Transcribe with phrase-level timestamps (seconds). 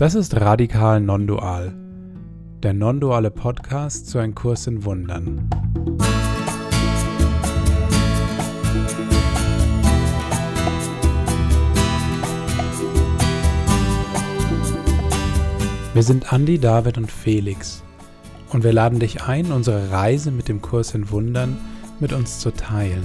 [0.00, 1.74] Das ist Radikal Non-Dual,
[2.62, 5.50] der non-duale Podcast zu einem Kurs in Wundern.
[15.92, 17.82] Wir sind Andi, David und Felix
[18.54, 21.58] und wir laden dich ein, unsere Reise mit dem Kurs in Wundern
[22.00, 23.04] mit uns zu teilen.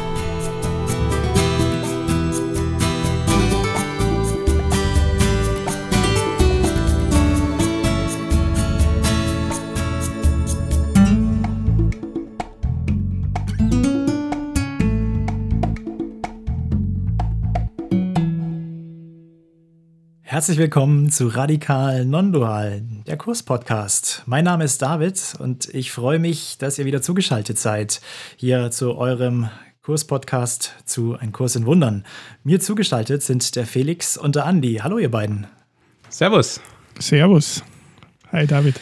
[20.31, 24.23] Herzlich willkommen zu Radikal Non-Dual, der Kurs-Podcast.
[24.25, 27.99] Mein Name ist David und ich freue mich, dass ihr wieder zugeschaltet seid
[28.37, 29.49] hier zu eurem
[29.81, 32.05] Kurs-Podcast zu Ein Kurs in Wundern.
[32.45, 34.75] Mir zugeschaltet sind der Felix und der Andi.
[34.81, 35.47] Hallo, ihr beiden.
[36.07, 36.61] Servus.
[36.97, 37.61] Servus.
[38.31, 38.79] Hi, David.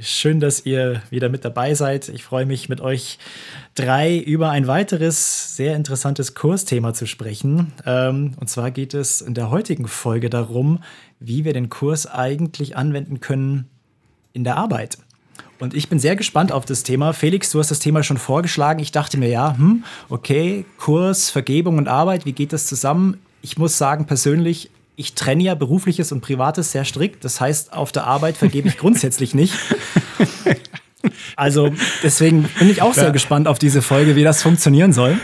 [0.00, 2.08] Schön, dass ihr wieder mit dabei seid.
[2.08, 3.18] Ich freue mich, mit euch
[3.76, 7.72] drei über ein weiteres sehr interessantes Kursthema zu sprechen.
[7.86, 10.82] Ähm, und zwar geht es in der heutigen Folge darum,
[11.20, 13.68] wie wir den Kurs eigentlich anwenden können
[14.32, 14.98] in der Arbeit.
[15.60, 17.12] Und ich bin sehr gespannt auf das Thema.
[17.12, 18.80] Felix, du hast das Thema schon vorgeschlagen.
[18.80, 23.20] Ich dachte mir, ja, hm, okay, Kurs, Vergebung und Arbeit, wie geht das zusammen?
[23.42, 27.24] Ich muss sagen, persönlich ich trenne ja berufliches und privates sehr strikt.
[27.24, 29.54] Das heißt, auf der Arbeit vergebe ich grundsätzlich nicht.
[31.36, 31.70] Also
[32.02, 35.18] deswegen bin ich auch sehr gespannt auf diese Folge, wie das funktionieren soll.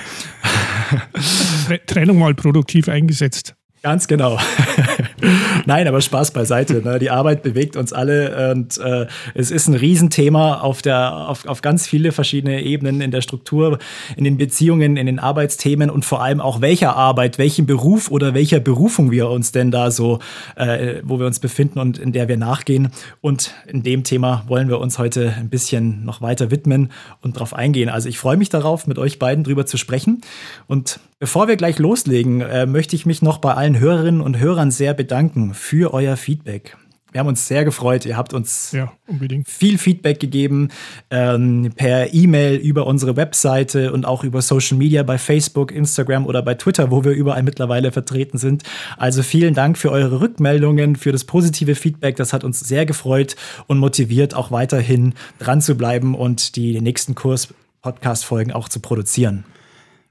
[1.86, 3.54] Trennung mal produktiv eingesetzt.
[3.82, 4.38] Ganz genau.
[5.66, 6.82] Nein, aber Spaß beiseite.
[6.82, 6.98] Ne?
[6.98, 11.62] Die Arbeit bewegt uns alle und äh, es ist ein Riesenthema auf, der, auf, auf
[11.62, 13.78] ganz viele verschiedene Ebenen in der Struktur,
[14.16, 18.34] in den Beziehungen, in den Arbeitsthemen und vor allem auch welcher Arbeit, welchen Beruf oder
[18.34, 20.18] welcher Berufung wir uns denn da so,
[20.56, 22.88] äh, wo wir uns befinden und in der wir nachgehen.
[23.20, 26.90] Und in dem Thema wollen wir uns heute ein bisschen noch weiter widmen
[27.22, 27.88] und darauf eingehen.
[27.88, 30.20] Also ich freue mich darauf, mit euch beiden drüber zu sprechen.
[30.66, 34.72] Und bevor wir gleich loslegen, äh, möchte ich mich noch bei allen Hörerinnen und Hörern
[34.72, 36.76] sehr bedanken für euer Feedback.
[37.12, 38.06] Wir haben uns sehr gefreut.
[38.06, 38.92] Ihr habt uns ja,
[39.44, 40.68] viel Feedback gegeben
[41.10, 46.40] ähm, per E-Mail über unsere Webseite und auch über Social Media bei Facebook, Instagram oder
[46.40, 48.62] bei Twitter, wo wir überall mittlerweile vertreten sind.
[48.96, 52.14] Also vielen Dank für eure Rückmeldungen, für das positive Feedback.
[52.14, 53.34] Das hat uns sehr gefreut
[53.66, 59.44] und motiviert, auch weiterhin dran zu bleiben und die nächsten Kurs-Podcast-Folgen auch zu produzieren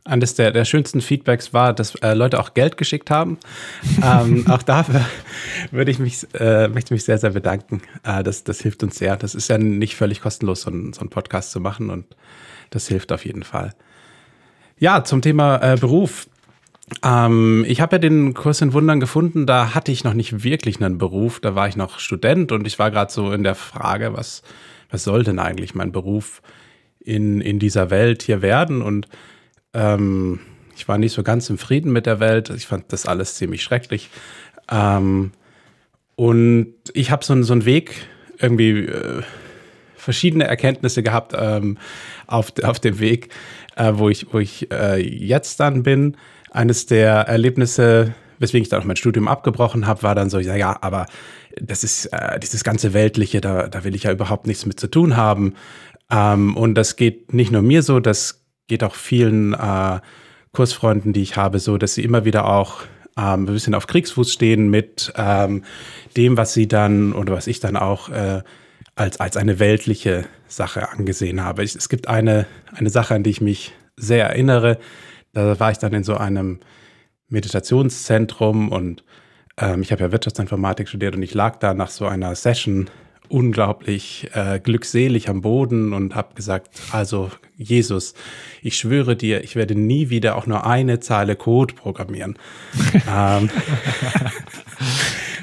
[0.10, 3.38] eines der, der schönsten Feedbacks war, dass äh, Leute auch Geld geschickt haben.
[4.04, 5.06] ähm, auch dafür
[5.72, 7.82] würde ich mich, äh, möchte mich sehr, sehr bedanken.
[8.04, 9.16] Äh, das, das hilft uns sehr.
[9.16, 12.06] Das ist ja nicht völlig kostenlos, so, ein, so einen Podcast zu machen und
[12.70, 13.74] das hilft auf jeden Fall.
[14.78, 16.28] Ja, zum Thema äh, Beruf.
[17.04, 20.82] Ähm, ich habe ja den Kurs in Wundern gefunden, da hatte ich noch nicht wirklich
[20.82, 21.40] einen Beruf.
[21.40, 24.42] Da war ich noch Student und ich war gerade so in der Frage, was,
[24.90, 26.42] was soll denn eigentlich mein Beruf
[27.00, 28.82] in, in dieser Welt hier werden?
[28.82, 29.08] Und
[29.74, 30.40] ähm,
[30.76, 32.50] ich war nicht so ganz im Frieden mit der Welt.
[32.50, 34.10] Ich fand das alles ziemlich schrecklich.
[34.72, 35.32] Ähm,
[36.16, 38.08] und ich habe so, so einen Weg
[38.38, 39.22] irgendwie äh,
[39.96, 41.78] verschiedene Erkenntnisse gehabt ähm,
[42.28, 43.30] auf, auf dem Weg,
[43.76, 46.18] äh, wo ich, wo ich äh, jetzt dann bin.
[46.52, 50.56] Eines der Erlebnisse, weswegen ich dann auch mein Studium abgebrochen habe, war dann so, ja,
[50.56, 51.06] ja, aber
[51.62, 54.88] das ist äh, dieses ganze Weltliche, da, da will ich ja überhaupt nichts mit zu
[54.88, 55.56] tun haben.
[56.10, 60.00] Ähm, und das geht nicht nur mir so, das geht auch vielen äh,
[60.54, 62.84] Kursfreunden, die ich habe, so, dass sie immer wieder auch
[63.18, 65.64] ähm, ein bisschen auf Kriegsfuß stehen mit ähm,
[66.16, 68.42] dem, was sie dann oder was ich dann auch äh,
[68.96, 71.64] als, als eine weltliche Sache angesehen habe.
[71.64, 74.78] Ich, es gibt eine, eine Sache, an die ich mich sehr erinnere.
[75.34, 76.60] Da war ich dann in so einem
[77.28, 79.04] Meditationszentrum und
[79.58, 82.90] ähm, ich habe ja Wirtschaftsinformatik studiert und ich lag da nach so einer Session
[83.30, 88.14] unglaublich äh, glückselig am Boden und habe gesagt, also Jesus,
[88.62, 92.38] ich schwöre dir, ich werde nie wieder auch nur eine Zeile Code programmieren.
[93.10, 93.50] ähm,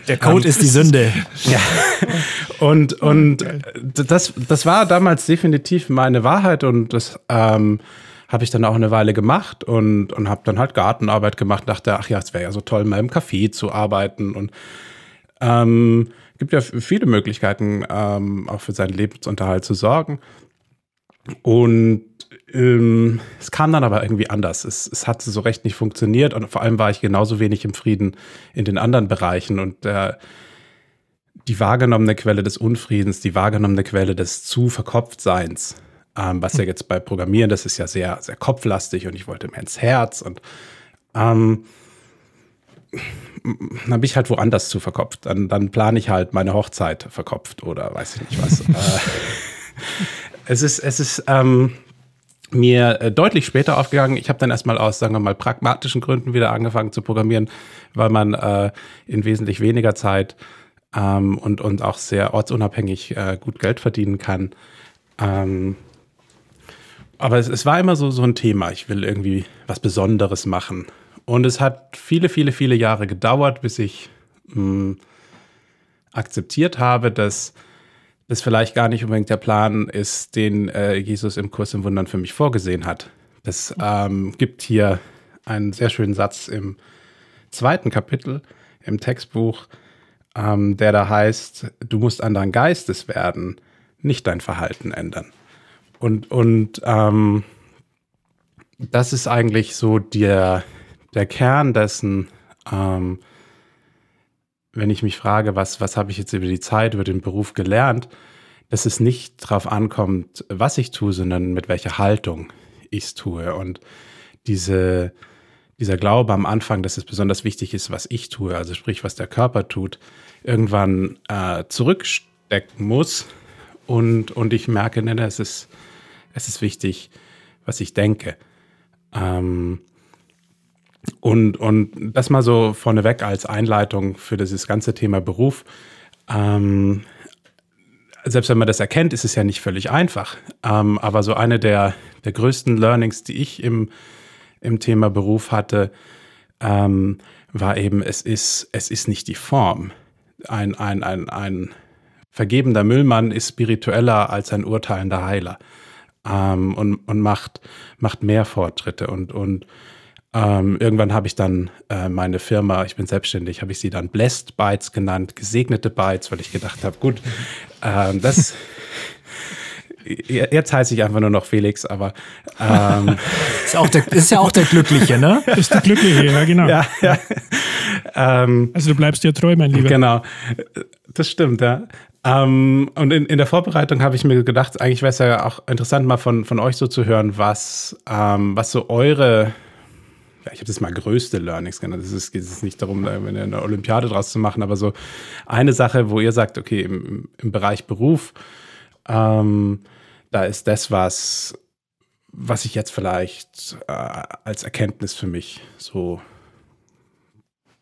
[0.08, 1.12] Der Code um, ist die Sünde.
[1.44, 1.60] Ja.
[2.58, 3.44] Und, und
[3.82, 7.80] das, das war damals definitiv meine Wahrheit und das ähm,
[8.28, 11.64] habe ich dann auch eine Weile gemacht und, und habe dann halt Gartenarbeit gemacht.
[11.68, 14.50] Dachte, ach ja, es wäre ja so toll, mal im Café zu arbeiten und
[15.40, 20.20] ähm, gibt ja viele Möglichkeiten, ähm, auch für seinen Lebensunterhalt zu sorgen.
[21.42, 22.04] Und
[22.52, 24.64] ähm, es kam dann aber irgendwie anders.
[24.64, 27.74] Es, es hat so recht nicht funktioniert und vor allem war ich genauso wenig im
[27.74, 28.16] Frieden
[28.54, 30.14] in den anderen Bereichen und äh,
[31.48, 35.76] die wahrgenommene Quelle des Unfriedens, die wahrgenommene Quelle des zu Verkopftseins,
[36.16, 39.48] ähm, was ja jetzt bei Programmieren, das ist ja sehr, sehr kopflastig und ich wollte
[39.48, 40.40] mehr ins Herz und
[41.14, 41.64] ähm,
[43.46, 45.26] dann bin ich halt woanders zu verkopft.
[45.26, 48.60] Dann, dann plane ich halt meine Hochzeit verkopft oder weiß ich nicht was.
[48.68, 49.00] äh,
[50.46, 51.72] es ist, es ist ähm,
[52.50, 54.16] mir äh, deutlich später aufgegangen.
[54.16, 57.48] Ich habe dann erstmal aus, sagen wir mal, pragmatischen Gründen wieder angefangen zu programmieren,
[57.94, 58.72] weil man äh,
[59.06, 60.36] in wesentlich weniger Zeit
[60.94, 64.50] ähm, und, und auch sehr ortsunabhängig äh, gut Geld verdienen kann.
[65.18, 65.76] Ähm,
[67.18, 68.70] aber es, es war immer so, so ein Thema.
[68.72, 70.86] Ich will irgendwie was Besonderes machen.
[71.26, 74.08] Und es hat viele, viele, viele Jahre gedauert, bis ich
[74.46, 74.98] mh, hm,
[76.12, 77.52] akzeptiert habe, dass
[78.28, 82.06] das vielleicht gar nicht unbedingt der Plan ist, den äh, Jesus im Kurs im Wundern
[82.06, 83.10] für mich vorgesehen hat.
[83.44, 84.98] Es ähm, gibt hier
[85.44, 86.76] einen sehr schönen Satz im
[87.50, 88.42] zweiten Kapitel
[88.82, 89.66] im Textbuch,
[90.34, 93.60] ähm, der da heißt, du musst anderen Geistes werden,
[94.00, 95.32] nicht dein Verhalten ändern.
[95.98, 97.44] Und, und ähm,
[98.78, 100.64] das ist eigentlich so der,
[101.16, 102.28] der Kern dessen,
[102.70, 103.18] ähm,
[104.72, 107.54] wenn ich mich frage, was, was habe ich jetzt über die Zeit, über den Beruf
[107.54, 108.08] gelernt,
[108.68, 112.52] dass es nicht darauf ankommt, was ich tue, sondern mit welcher Haltung
[112.90, 113.54] ich es tue.
[113.54, 113.80] Und
[114.46, 115.12] diese,
[115.80, 119.14] dieser Glaube am Anfang, dass es besonders wichtig ist, was ich tue, also sprich, was
[119.14, 119.98] der Körper tut,
[120.42, 123.26] irgendwann äh, zurückstecken muss.
[123.86, 125.68] Und, und ich merke, ne, es ist,
[126.34, 127.08] es ist wichtig,
[127.64, 128.36] was ich denke.
[129.14, 129.80] Ähm,
[131.20, 135.64] und, und das mal so vorneweg als Einleitung für dieses ganze Thema Beruf.
[136.28, 137.02] Ähm,
[138.24, 140.36] selbst wenn man das erkennt, ist es ja nicht völlig einfach.
[140.64, 141.94] Ähm, aber so eine der,
[142.24, 143.90] der größten Learnings, die ich im,
[144.60, 145.92] im Thema Beruf hatte,
[146.60, 147.18] ähm,
[147.52, 149.92] war eben, es ist, es ist nicht die Form.
[150.48, 151.70] Ein, ein, ein, ein
[152.30, 155.58] vergebender Müllmann ist spiritueller als ein urteilender Heiler
[156.28, 157.60] ähm, und, und macht,
[157.98, 159.06] macht mehr Fortschritte.
[159.06, 159.66] Und, und
[160.36, 164.10] ähm, irgendwann habe ich dann äh, meine Firma, ich bin selbstständig, habe ich sie dann
[164.10, 167.22] Blessed Bytes genannt, gesegnete Bytes, weil ich gedacht habe, gut,
[167.82, 168.54] ähm, das
[170.28, 172.12] jetzt heiße ich einfach nur noch Felix, aber
[172.60, 173.16] ähm,
[173.64, 175.42] ist, auch der, ist ja auch der Glückliche, ne?
[175.56, 176.68] Ist der Glückliche, ja, genau.
[176.68, 177.18] Ja, ja.
[178.14, 179.88] Ähm, also du bleibst dir treu, mein Lieber.
[179.88, 180.22] Genau,
[181.14, 181.84] das stimmt, ja.
[182.24, 185.66] Ähm, und in, in der Vorbereitung habe ich mir gedacht, eigentlich wäre es ja auch
[185.66, 189.52] interessant, mal von, von euch so zu hören, was, ähm, was so eure,
[190.46, 192.04] ja, ich habe das mal größte Learnings genannt.
[192.04, 194.92] Es ist, es nicht darum, eine Olympiade draus zu machen, aber so
[195.44, 198.32] eine Sache, wo ihr sagt, okay, im, im Bereich Beruf,
[199.08, 199.80] ähm,
[200.30, 201.58] da ist das was,
[202.28, 203.92] was ich jetzt vielleicht äh,
[204.44, 206.20] als Erkenntnis für mich so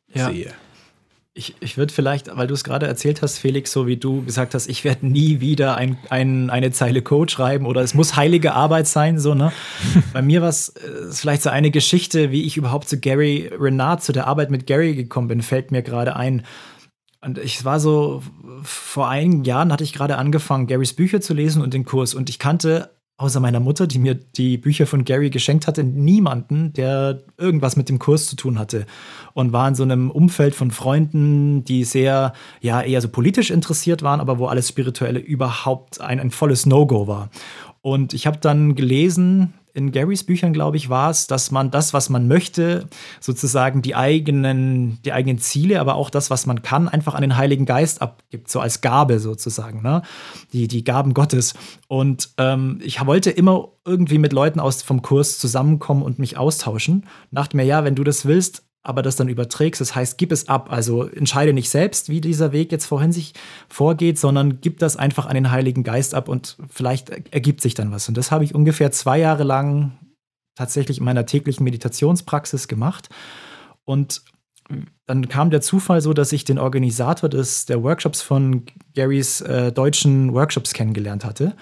[0.09, 0.31] ja.
[0.31, 0.55] sehe.
[1.37, 4.55] Ich, ich würde vielleicht, weil du es gerade erzählt hast, Felix, so wie du gesagt
[4.55, 8.55] hast, ich werde nie wieder ein, ein, eine Zeile Code schreiben oder es muss heilige
[8.55, 9.53] Arbeit sein, so, ne?
[10.13, 14.05] Bei mir war es äh, vielleicht so eine Geschichte, wie ich überhaupt zu Gary Renard,
[14.05, 16.45] zu der Arbeit mit Gary gekommen bin, fällt mir gerade ein.
[17.21, 18.23] Und ich war so,
[18.63, 22.15] vor einigen Jahren hatte ich gerade angefangen, Garys Bücher zu lesen und den Kurs.
[22.15, 26.73] Und ich kannte außer meiner Mutter, die mir die Bücher von Gary geschenkt hatte, niemanden,
[26.73, 28.87] der irgendwas mit dem Kurs zu tun hatte.
[29.35, 34.03] Und war in so einem Umfeld von Freunden, die sehr, ja, eher so politisch interessiert
[34.03, 37.31] waren, aber wo alles Spirituelle überhaupt ein, ein volles No-Go war.
[37.85, 41.93] Und ich habe dann gelesen, in Garys Büchern, glaube ich, war es, dass man das,
[41.93, 42.89] was man möchte,
[43.21, 47.37] sozusagen die eigenen, die eigenen Ziele, aber auch das, was man kann, einfach an den
[47.37, 50.01] Heiligen Geist abgibt, so als Gabe sozusagen, ne?
[50.55, 51.53] Die, die Gaben Gottes.
[51.87, 57.05] Und ähm, ich wollte immer irgendwie mit Leuten aus vom Kurs zusammenkommen und mich austauschen.
[57.33, 59.81] Dachte mir, ja, wenn du das willst, aber das dann überträgst.
[59.81, 60.71] Das heißt, gib es ab.
[60.71, 63.33] Also entscheide nicht selbst, wie dieser Weg jetzt vorhin sich
[63.69, 67.91] vorgeht, sondern gib das einfach an den Heiligen Geist ab und vielleicht ergibt sich dann
[67.91, 68.09] was.
[68.09, 69.93] Und das habe ich ungefähr zwei Jahre lang
[70.55, 73.09] tatsächlich in meiner täglichen Meditationspraxis gemacht.
[73.85, 74.23] Und
[75.07, 78.65] dann kam der Zufall so, dass ich den Organisator des, der Workshops von
[78.95, 81.57] Garys äh, deutschen Workshops kennengelernt hatte.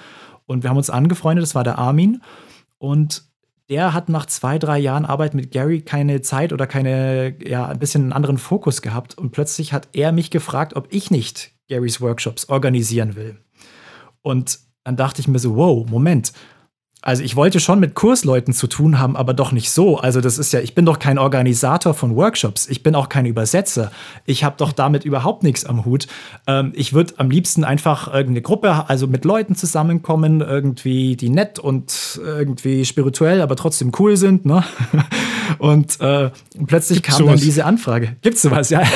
[0.46, 2.20] Und wir haben uns angefreundet, das war der Armin.
[2.78, 3.24] Und
[3.68, 7.78] der hat nach zwei, drei Jahren Arbeit mit Gary keine Zeit oder keine, ja, ein
[7.78, 9.16] bisschen einen anderen Fokus gehabt.
[9.16, 13.38] Und plötzlich hat er mich gefragt, ob ich nicht Garys Workshops organisieren will.
[14.22, 16.32] Und dann dachte ich mir so, wow, Moment.
[17.04, 19.98] Also ich wollte schon mit Kursleuten zu tun haben, aber doch nicht so.
[19.98, 23.26] Also das ist ja, ich bin doch kein Organisator von Workshops, ich bin auch kein
[23.26, 23.90] Übersetzer.
[24.24, 26.06] Ich habe doch damit überhaupt nichts am Hut.
[26.46, 31.58] Ähm, ich würde am liebsten einfach irgendeine Gruppe, also mit Leuten zusammenkommen, irgendwie, die nett
[31.58, 34.46] und irgendwie spirituell, aber trotzdem cool sind.
[34.46, 34.62] Ne?
[35.58, 36.30] Und äh,
[36.66, 37.40] plötzlich Gibt's kam sowas?
[37.40, 38.16] dann diese Anfrage.
[38.22, 38.82] Gibt's sowas, ja?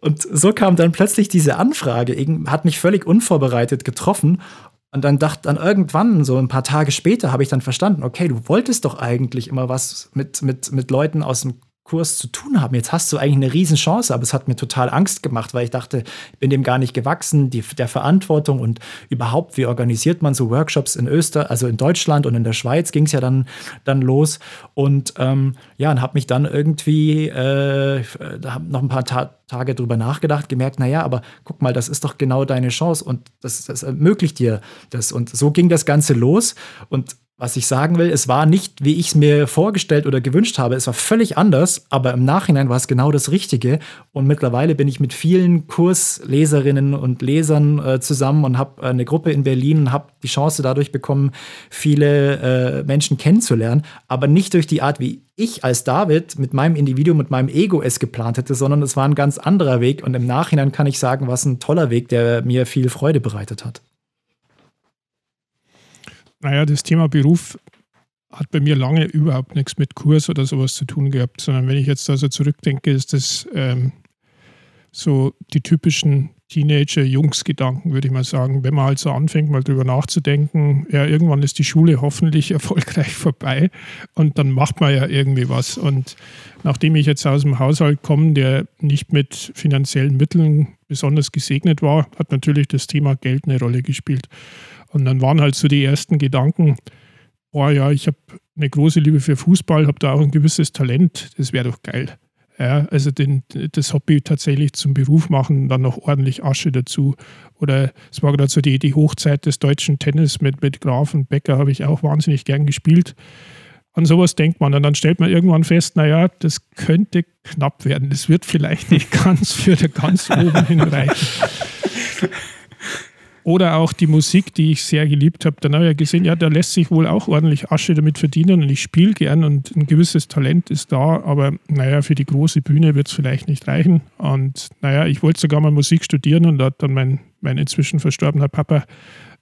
[0.00, 4.40] Und so kam dann plötzlich diese Anfrage, hat mich völlig unvorbereitet getroffen
[4.90, 8.28] und dann dachte dann irgendwann, so ein paar Tage später, habe ich dann verstanden, okay,
[8.28, 12.60] du wolltest doch eigentlich immer was mit, mit, mit Leuten aus dem Kurs zu tun
[12.60, 12.74] haben.
[12.74, 15.70] Jetzt hast du eigentlich eine Riesenchance, aber es hat mir total Angst gemacht, weil ich
[15.70, 18.78] dachte, ich bin dem gar nicht gewachsen, die, der Verantwortung und
[19.08, 22.92] überhaupt, wie organisiert man so Workshops in Österreich, also in Deutschland und in der Schweiz
[22.92, 23.46] ging es ja dann,
[23.84, 24.38] dann los.
[24.74, 28.02] Und ähm, ja, und habe mich dann irgendwie äh,
[28.68, 32.18] noch ein paar Ta Tage drüber nachgedacht, gemerkt, naja, aber guck mal, das ist doch
[32.18, 35.10] genau deine Chance und das, das ermöglicht dir das.
[35.10, 36.54] Und so ging das Ganze los.
[36.90, 40.58] Und was ich sagen will, es war nicht, wie ich es mir vorgestellt oder gewünscht
[40.58, 40.74] habe.
[40.74, 43.78] Es war völlig anders, aber im Nachhinein war es genau das Richtige.
[44.12, 49.30] Und mittlerweile bin ich mit vielen Kursleserinnen und Lesern äh, zusammen und habe eine Gruppe
[49.30, 51.30] in Berlin und habe die Chance dadurch bekommen,
[51.70, 53.82] viele äh, Menschen kennenzulernen.
[54.08, 57.80] Aber nicht durch die Art, wie ich als David mit meinem Individuum, mit meinem Ego
[57.80, 60.02] es geplant hätte, sondern es war ein ganz anderer Weg.
[60.04, 63.64] Und im Nachhinein kann ich sagen, was ein toller Weg, der mir viel Freude bereitet
[63.64, 63.80] hat.
[66.40, 67.58] Naja, das Thema Beruf
[68.30, 71.76] hat bei mir lange überhaupt nichts mit Kurs oder sowas zu tun gehabt, sondern wenn
[71.76, 73.92] ich jetzt also zurückdenke, ist das ähm,
[74.92, 78.64] so die typischen Teenager-Jungs-Gedanken, würde ich mal sagen.
[78.64, 83.14] Wenn man halt so anfängt, mal drüber nachzudenken, ja, irgendwann ist die Schule hoffentlich erfolgreich
[83.14, 83.70] vorbei
[84.14, 85.76] und dann macht man ja irgendwie was.
[85.76, 86.16] Und
[86.64, 92.08] nachdem ich jetzt aus dem Haushalt komme, der nicht mit finanziellen Mitteln besonders gesegnet war,
[92.18, 94.28] hat natürlich das Thema Geld eine Rolle gespielt.
[94.90, 96.76] Und dann waren halt so die ersten Gedanken,
[97.52, 98.16] boah ja, ich habe
[98.56, 102.18] eine große Liebe für Fußball, habe da auch ein gewisses Talent, das wäre doch geil.
[102.58, 107.14] Ja, also den, das Hobby tatsächlich zum Beruf machen, dann noch ordentlich Asche dazu.
[107.54, 111.28] Oder es war gerade so die, die Hochzeit des deutschen Tennis mit, mit Graf und
[111.28, 113.14] Becker, habe ich auch wahnsinnig gern gespielt.
[113.92, 118.10] An sowas denkt man und dann stellt man irgendwann fest, naja, das könnte knapp werden.
[118.10, 121.28] Das wird vielleicht nicht ganz für da ganz oben hinreichen.
[123.48, 125.56] Oder auch die Musik, die ich sehr geliebt habe.
[125.62, 128.62] Dann habe ich ja gesehen, ja, da lässt sich wohl auch ordentlich Asche damit verdienen
[128.62, 132.60] und ich spiele gern und ein gewisses Talent ist da, aber naja, für die große
[132.60, 134.02] Bühne wird es vielleicht nicht reichen.
[134.18, 138.00] Und naja, ich wollte sogar mal Musik studieren und da hat dann mein, mein inzwischen
[138.00, 138.84] verstorbener Papa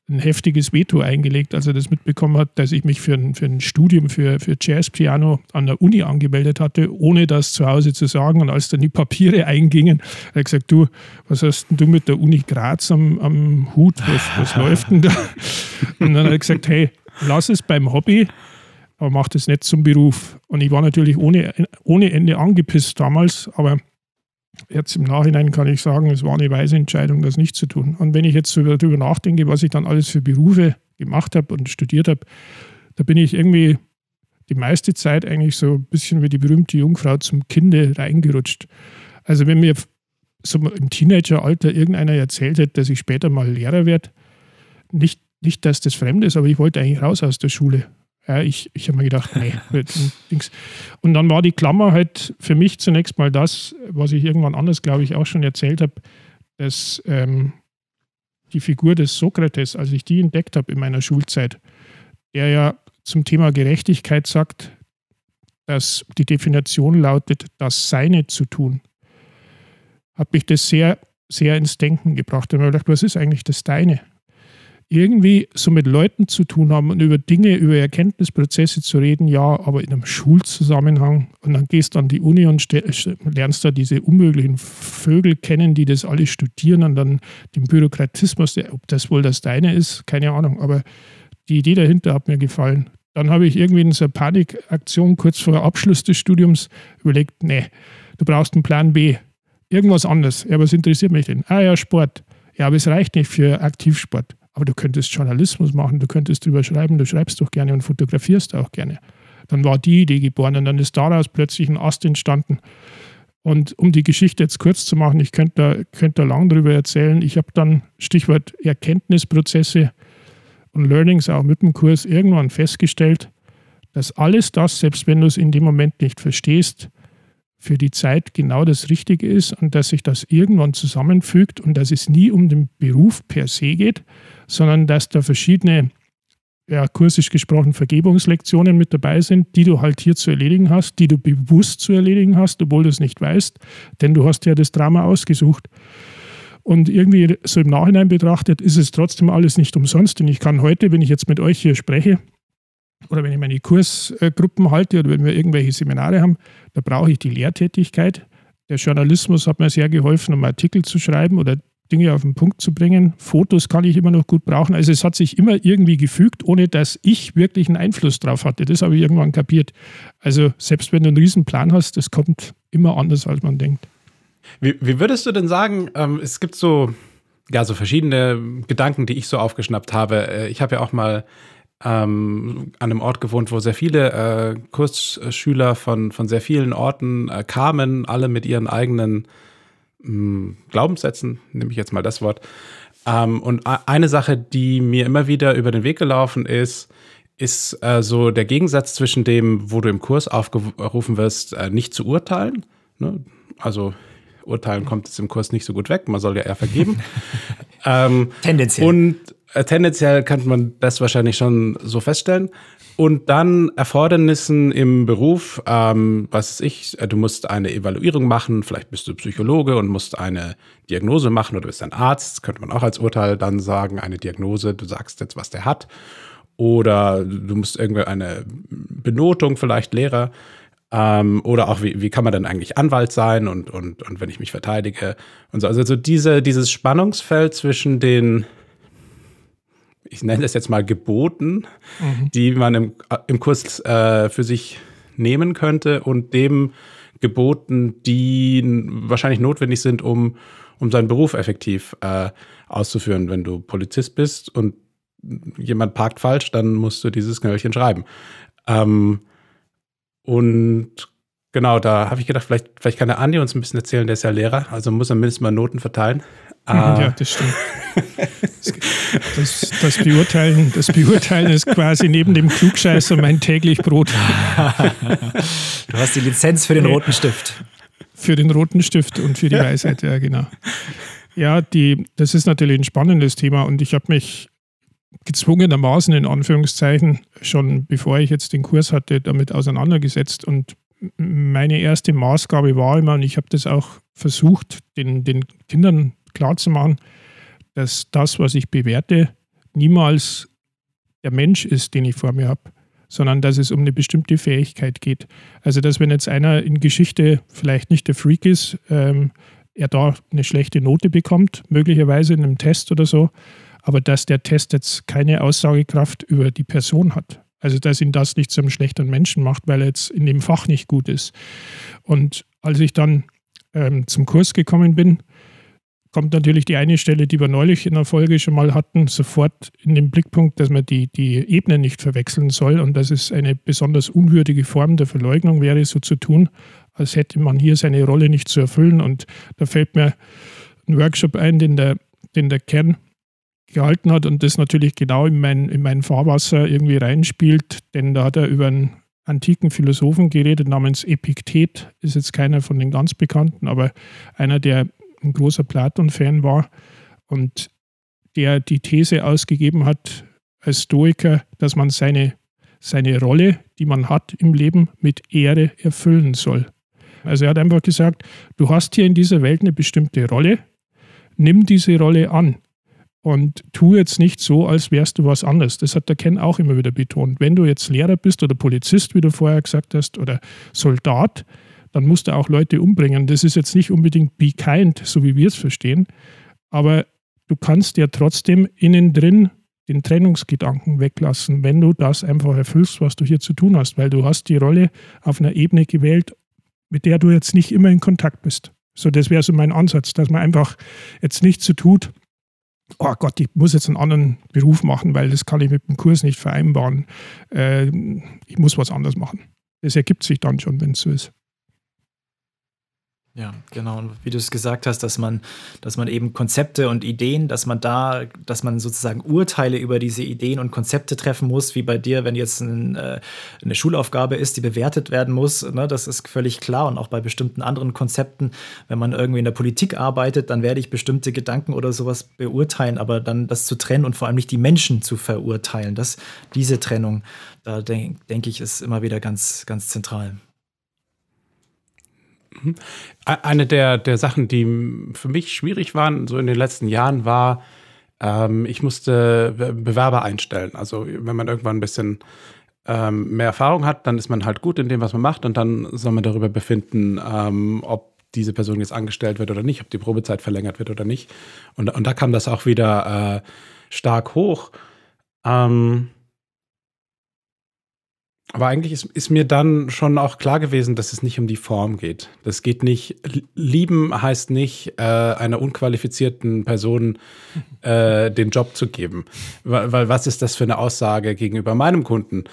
[0.08, 3.46] ein heftiges Veto eingelegt, als er das mitbekommen hat, dass ich mich für ein, für
[3.46, 8.06] ein Studium für, für Jazzpiano an der Uni angemeldet hatte, ohne das zu Hause zu
[8.06, 8.40] sagen.
[8.40, 10.86] Und als dann die Papiere eingingen, hat er gesagt, du,
[11.28, 13.96] was hast denn du mit der Uni Graz am, am Hut?
[14.06, 15.12] Was, was läuft denn da?
[15.98, 16.90] Und dann hat er gesagt, hey,
[17.26, 18.28] lass es beim Hobby,
[18.98, 20.38] aber mach das nicht zum Beruf.
[20.46, 23.78] Und ich war natürlich ohne, ohne Ende angepisst damals, aber
[24.68, 27.96] Jetzt im Nachhinein kann ich sagen, es war eine weise Entscheidung, das nicht zu tun.
[27.98, 31.68] Und wenn ich jetzt darüber nachdenke, was ich dann alles für Berufe gemacht habe und
[31.68, 32.20] studiert habe,
[32.96, 33.78] da bin ich irgendwie
[34.48, 38.66] die meiste Zeit eigentlich so ein bisschen wie die berühmte Jungfrau zum Kinde reingerutscht.
[39.24, 39.74] Also wenn mir
[40.42, 44.10] so im Teenageralter irgendeiner erzählt hätte, dass ich später mal Lehrer werde,
[44.92, 47.86] nicht, nicht, dass das fremd ist, aber ich wollte eigentlich raus aus der Schule.
[48.28, 49.54] Ja, ich ich habe mir gedacht, nee.
[51.00, 54.82] und dann war die Klammer halt für mich zunächst mal das, was ich irgendwann anders,
[54.82, 55.94] glaube ich, auch schon erzählt habe,
[56.56, 57.52] dass ähm,
[58.52, 61.58] die Figur des Sokrates, als ich die entdeckt habe in meiner Schulzeit,
[62.34, 64.72] der ja zum Thema Gerechtigkeit sagt,
[65.66, 68.80] dass die Definition lautet, das Seine zu tun,
[70.14, 72.52] hat mich das sehr, sehr ins Denken gebracht.
[72.52, 74.00] Und ich habe gedacht, was ist eigentlich das Deine?
[74.88, 79.40] Irgendwie so mit Leuten zu tun haben und über Dinge, über Erkenntnisprozesse zu reden, ja,
[79.40, 81.28] aber in einem Schulzusammenhang.
[81.40, 82.64] Und dann gehst du an die Uni und
[83.34, 87.20] lernst da diese unmöglichen Vögel kennen, die das alle studieren und dann
[87.56, 90.60] den Bürokratismus, ob das wohl das deine ist, keine Ahnung.
[90.60, 90.82] Aber
[91.48, 92.90] die Idee dahinter hat mir gefallen.
[93.14, 96.68] Dann habe ich irgendwie in so einer Panikaktion kurz vor Abschluss des Studiums
[97.00, 97.64] überlegt, nee,
[98.18, 99.16] du brauchst einen Plan B.
[99.68, 100.46] Irgendwas anderes.
[100.48, 101.42] Ja, was interessiert mich denn?
[101.48, 102.22] Ah ja, Sport.
[102.56, 104.36] Ja, aber es reicht nicht für Aktivsport.
[104.56, 108.54] Aber du könntest Journalismus machen, du könntest drüber schreiben, du schreibst doch gerne und fotografierst
[108.54, 108.98] auch gerne.
[109.48, 112.60] Dann war die Idee geboren und dann ist daraus plötzlich ein Ast entstanden.
[113.42, 116.72] Und um die Geschichte jetzt kurz zu machen, ich könnte da, könnte da lang drüber
[116.72, 117.20] erzählen.
[117.20, 119.92] Ich habe dann, Stichwort Erkenntnisprozesse
[120.72, 123.30] und Learnings auch mit dem Kurs irgendwann festgestellt,
[123.92, 126.88] dass alles das, selbst wenn du es in dem Moment nicht verstehst,
[127.58, 131.90] für die Zeit genau das Richtige ist und dass sich das irgendwann zusammenfügt und dass
[131.90, 134.04] es nie um den Beruf per se geht,
[134.46, 135.90] sondern dass da verschiedene
[136.68, 141.06] ja, kursisch gesprochen, Vergebungslektionen mit dabei sind, die du halt hier zu erledigen hast, die
[141.06, 143.58] du bewusst zu erledigen hast, obwohl du es nicht weißt,
[144.00, 145.68] denn du hast ja das Drama ausgesucht.
[146.62, 150.18] Und irgendwie so im Nachhinein betrachtet ist es trotzdem alles nicht umsonst.
[150.18, 152.18] Denn ich kann heute, wenn ich jetzt mit euch hier spreche,
[153.10, 156.36] oder wenn ich meine Kursgruppen halte oder wenn wir irgendwelche Seminare haben,
[156.74, 158.26] da brauche ich die Lehrtätigkeit.
[158.68, 161.56] Der Journalismus hat mir sehr geholfen, um Artikel zu schreiben oder
[161.92, 163.14] Dinge auf den Punkt zu bringen.
[163.16, 164.74] Fotos kann ich immer noch gut brauchen.
[164.74, 168.64] Also es hat sich immer irgendwie gefügt, ohne dass ich wirklich einen Einfluss drauf hatte.
[168.64, 169.72] Das habe ich irgendwann kapiert.
[170.20, 173.86] Also selbst wenn du einen riesen Plan hast, das kommt immer anders, als man denkt.
[174.60, 176.92] Wie, wie würdest du denn sagen, ähm, es gibt so,
[177.50, 180.28] ja, so verschiedene Gedanken, die ich so aufgeschnappt habe.
[180.28, 181.24] Äh, ich habe ja auch mal
[181.84, 187.28] ähm, an einem Ort gewohnt, wo sehr viele äh, Kursschüler von, von sehr vielen Orten
[187.28, 189.26] äh, kamen, alle mit ihren eigenen
[190.00, 192.40] mh, hm, Glaubenssätzen, nehme ich jetzt mal das Wort.
[193.06, 196.88] Ähm, und eine Sache, die mir immer wieder über den Weg gelaufen ist,
[197.38, 201.92] ist äh, so der Gegensatz zwischen dem, wo du im Kurs aufgerufen wirst, äh, nicht
[201.92, 202.64] zu urteilen.
[202.98, 203.20] Ne?
[203.58, 203.92] Also
[204.44, 207.00] urteilen kommt jetzt im Kurs nicht so gut weg, man soll ja eher vergeben.
[207.84, 208.88] ähm, tendenziell.
[208.88, 212.50] Und tendenziell könnte man das wahrscheinlich schon so feststellen.
[212.96, 218.62] Und dann Erfordernissen im Beruf, ähm, was weiß ich, äh, du musst eine Evaluierung machen,
[218.62, 220.56] vielleicht bist du Psychologe und musst eine
[220.88, 224.72] Diagnose machen oder bist ein Arzt, könnte man auch als Urteil dann sagen, eine Diagnose,
[224.72, 225.88] du sagst jetzt, was der hat.
[226.56, 230.30] Oder du musst irgendwie eine Benotung, vielleicht Lehrer.
[230.90, 234.30] Ähm, oder auch, wie, wie kann man denn eigentlich Anwalt sein und, und, und wenn
[234.30, 235.16] ich mich verteidige
[235.52, 235.66] und so.
[235.66, 238.46] Also so diese, dieses Spannungsfeld zwischen den
[240.10, 241.66] ich nenne das jetzt mal Geboten,
[242.00, 242.30] mhm.
[242.32, 242.92] die man im,
[243.26, 244.78] im Kurs äh, für sich
[245.16, 246.72] nehmen könnte und dem
[247.20, 250.36] Geboten, die wahrscheinlich notwendig sind, um,
[250.78, 252.30] um seinen Beruf effektiv äh,
[252.68, 253.30] auszuführen.
[253.30, 254.74] Wenn du Polizist bist und
[255.56, 258.04] jemand parkt falsch, dann musst du dieses Knöllchen schreiben.
[258.66, 259.20] Ähm,
[260.22, 261.08] und
[261.52, 264.14] genau, da habe ich gedacht, vielleicht, vielleicht kann der Andi uns ein bisschen erzählen, der
[264.14, 266.22] ist ja Lehrer, also muss er mindestens mal Noten verteilen.
[266.68, 267.00] Ah.
[267.00, 267.54] Ja, das stimmt.
[269.36, 274.10] Das, das, Beurteilen, das Beurteilen ist quasi neben dem Klugscheißer mein täglich Brot.
[275.88, 277.62] Du hast die Lizenz für den roten Stift.
[278.14, 280.44] Für den roten Stift und für die Weisheit, ja, genau.
[281.36, 284.48] Ja, die, das ist natürlich ein spannendes Thema und ich habe mich
[285.24, 290.74] gezwungenermaßen in Anführungszeichen schon bevor ich jetzt den Kurs hatte, damit auseinandergesetzt und
[291.16, 296.96] meine erste Maßgabe war immer, und ich habe das auch versucht, den, den Kindern klarzumachen,
[297.74, 299.30] dass das, was ich bewerte,
[299.74, 300.48] niemals
[301.24, 302.70] der Mensch ist, den ich vor mir habe,
[303.08, 305.26] sondern dass es um eine bestimmte Fähigkeit geht.
[305.62, 309.32] Also, dass wenn jetzt einer in Geschichte vielleicht nicht der Freak ist, ähm,
[309.74, 313.30] er da eine schlechte Note bekommt, möglicherweise in einem Test oder so,
[313.82, 317.42] aber dass der Test jetzt keine Aussagekraft über die Person hat.
[317.60, 320.40] Also, dass ihn das nicht zu einem schlechten Menschen macht, weil er jetzt in dem
[320.40, 321.32] Fach nicht gut ist.
[322.02, 323.24] Und als ich dann
[323.74, 325.18] ähm, zum Kurs gekommen bin,
[326.16, 329.70] kommt natürlich die eine Stelle, die wir neulich in der Folge schon mal hatten, sofort
[329.82, 333.54] in den Blickpunkt, dass man die, die Ebenen nicht verwechseln soll und dass es eine
[333.54, 336.48] besonders unwürdige Form der Verleugnung wäre, so zu tun,
[336.94, 339.02] als hätte man hier seine Rolle nicht zu erfüllen.
[339.02, 339.26] Und
[339.58, 340.14] da fällt mir
[340.88, 341.98] ein Workshop ein, den der,
[342.34, 342.96] den der Kern
[343.66, 348.24] gehalten hat und das natürlich genau in mein, in mein Fahrwasser irgendwie reinspielt, denn da
[348.24, 353.12] hat er über einen antiken Philosophen geredet namens Epiktet, ist jetzt keiner von den ganz
[353.12, 353.92] bekannten, aber
[354.34, 354.86] einer, der
[355.26, 356.70] ein großer Platon-Fan war
[357.26, 357.68] und
[358.36, 360.24] der die These ausgegeben hat
[360.60, 362.34] als Stoiker, dass man seine,
[362.80, 366.66] seine Rolle, die man hat im Leben, mit Ehre erfüllen soll.
[367.24, 368.22] Also er hat einfach gesagt,
[368.56, 370.58] du hast hier in dieser Welt eine bestimmte Rolle,
[371.36, 372.56] nimm diese Rolle an
[373.22, 375.78] und tu jetzt nicht so, als wärst du was anderes.
[375.78, 377.40] Das hat der Ken auch immer wieder betont.
[377.40, 380.40] Wenn du jetzt Lehrer bist oder Polizist, wie du vorher gesagt hast, oder
[380.72, 381.44] Soldat,
[381.92, 383.26] dann musst du auch Leute umbringen.
[383.26, 386.06] Das ist jetzt nicht unbedingt be kind, so wie wir es verstehen,
[386.70, 387.06] aber
[387.48, 389.50] du kannst ja trotzdem innen drin
[389.88, 394.10] den Trennungsgedanken weglassen, wenn du das einfach erfüllst, was du hier zu tun hast, weil
[394.10, 394.90] du hast die Rolle
[395.22, 396.34] auf einer Ebene gewählt,
[396.90, 398.72] mit der du jetzt nicht immer in Kontakt bist.
[398.94, 400.76] So, das wäre so mein Ansatz, dass man einfach
[401.20, 402.12] jetzt nicht so tut,
[402.98, 405.96] oh Gott, ich muss jetzt einen anderen Beruf machen, weil das kann ich mit dem
[405.96, 407.06] Kurs nicht vereinbaren.
[407.52, 407.88] Äh,
[408.46, 409.40] ich muss was anderes machen.
[409.82, 411.32] Das ergibt sich dann schon, wenn es so ist.
[413.36, 413.98] Ja, genau.
[413.98, 415.42] Und wie du es gesagt hast, dass man,
[415.82, 420.22] dass man eben Konzepte und Ideen, dass man da, dass man sozusagen Urteile über diese
[420.22, 423.20] Ideen und Konzepte treffen muss, wie bei dir, wenn jetzt ein, äh,
[423.62, 425.70] eine Schulaufgabe ist, die bewertet werden muss.
[425.70, 426.86] Ne, das ist völlig klar.
[426.86, 428.52] Und auch bei bestimmten anderen Konzepten,
[428.88, 432.96] wenn man irgendwie in der Politik arbeitet, dann werde ich bestimmte Gedanken oder sowas beurteilen,
[432.96, 436.16] aber dann das zu trennen und vor allem nicht die Menschen zu verurteilen, das,
[436.54, 437.22] diese Trennung,
[437.64, 440.36] da denke denk ich, ist immer wieder ganz, ganz zentral.
[442.62, 442.74] Mhm.
[443.24, 444.64] Eine der, der Sachen, die
[445.14, 447.62] für mich schwierig waren, so in den letzten Jahren, war,
[448.20, 450.74] ähm, ich musste Bewerber einstellen.
[450.74, 452.20] Also wenn man irgendwann ein bisschen
[452.86, 455.56] ähm, mehr Erfahrung hat, dann ist man halt gut in dem, was man macht und
[455.56, 459.90] dann soll man darüber befinden, ähm, ob diese Person jetzt angestellt wird oder nicht, ob
[459.90, 461.32] die Probezeit verlängert wird oder nicht.
[461.74, 463.50] Und, und da kam das auch wieder äh,
[463.90, 464.72] stark hoch.
[465.44, 466.08] Ähm,
[468.52, 471.56] aber eigentlich ist, ist, mir dann schon auch klar gewesen, dass es nicht um die
[471.56, 472.30] Form geht.
[472.44, 473.16] Das geht nicht,
[473.54, 477.18] lieben heißt nicht, äh, einer unqualifizierten Person
[477.82, 479.24] äh, den Job zu geben.
[479.64, 482.44] Weil, weil, was ist das für eine Aussage gegenüber meinem Kunden?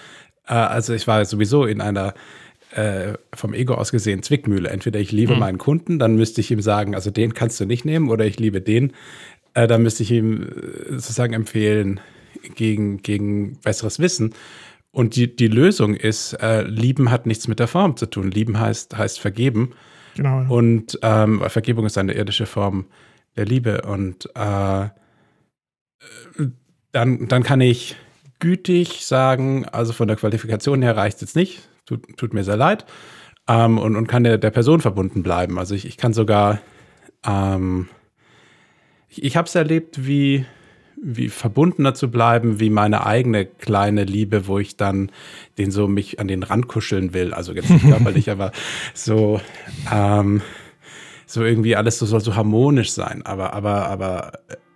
[0.48, 2.16] Äh, also ich war sowieso in einer
[2.72, 4.70] äh, vom Ego aus gesehen Zwickmühle.
[4.70, 5.40] Entweder ich liebe mhm.
[5.40, 8.40] meinen Kunden, dann müsste ich ihm sagen, also den kannst du nicht nehmen, oder ich
[8.40, 8.94] liebe den,
[9.54, 12.00] äh, dann müsste ich ihm äh, sozusagen empfehlen,
[12.56, 14.34] gegen, gegen besseres Wissen.
[14.94, 18.30] Und die, die Lösung ist, äh, lieben hat nichts mit der Form zu tun.
[18.30, 19.72] Lieben heißt, heißt vergeben.
[20.16, 20.42] Genau.
[20.42, 20.48] Ja.
[20.48, 22.86] Und ähm, Vergebung ist eine irdische Form
[23.36, 23.82] der Liebe.
[23.82, 24.90] Und äh,
[26.92, 27.96] dann, dann kann ich
[28.38, 32.58] gütig sagen, also von der Qualifikation her reicht es jetzt nicht, tut, tut mir sehr
[32.58, 32.86] leid,
[33.48, 35.58] ähm, und, und kann der, der Person verbunden bleiben.
[35.58, 36.62] Also ich, ich kann sogar,
[37.26, 37.90] ähm,
[39.10, 40.46] ich, ich habe es erlebt, wie
[41.04, 45.12] wie verbundener zu bleiben, wie meine eigene kleine Liebe, wo ich dann
[45.58, 47.34] den so mich an den Rand kuscheln will.
[47.34, 48.52] Also jetzt nicht körperlich, aber
[48.94, 49.42] so,
[49.92, 50.42] ähm,
[51.26, 53.26] so irgendwie alles so soll so harmonisch sein.
[53.26, 54.32] Aber, aber, aber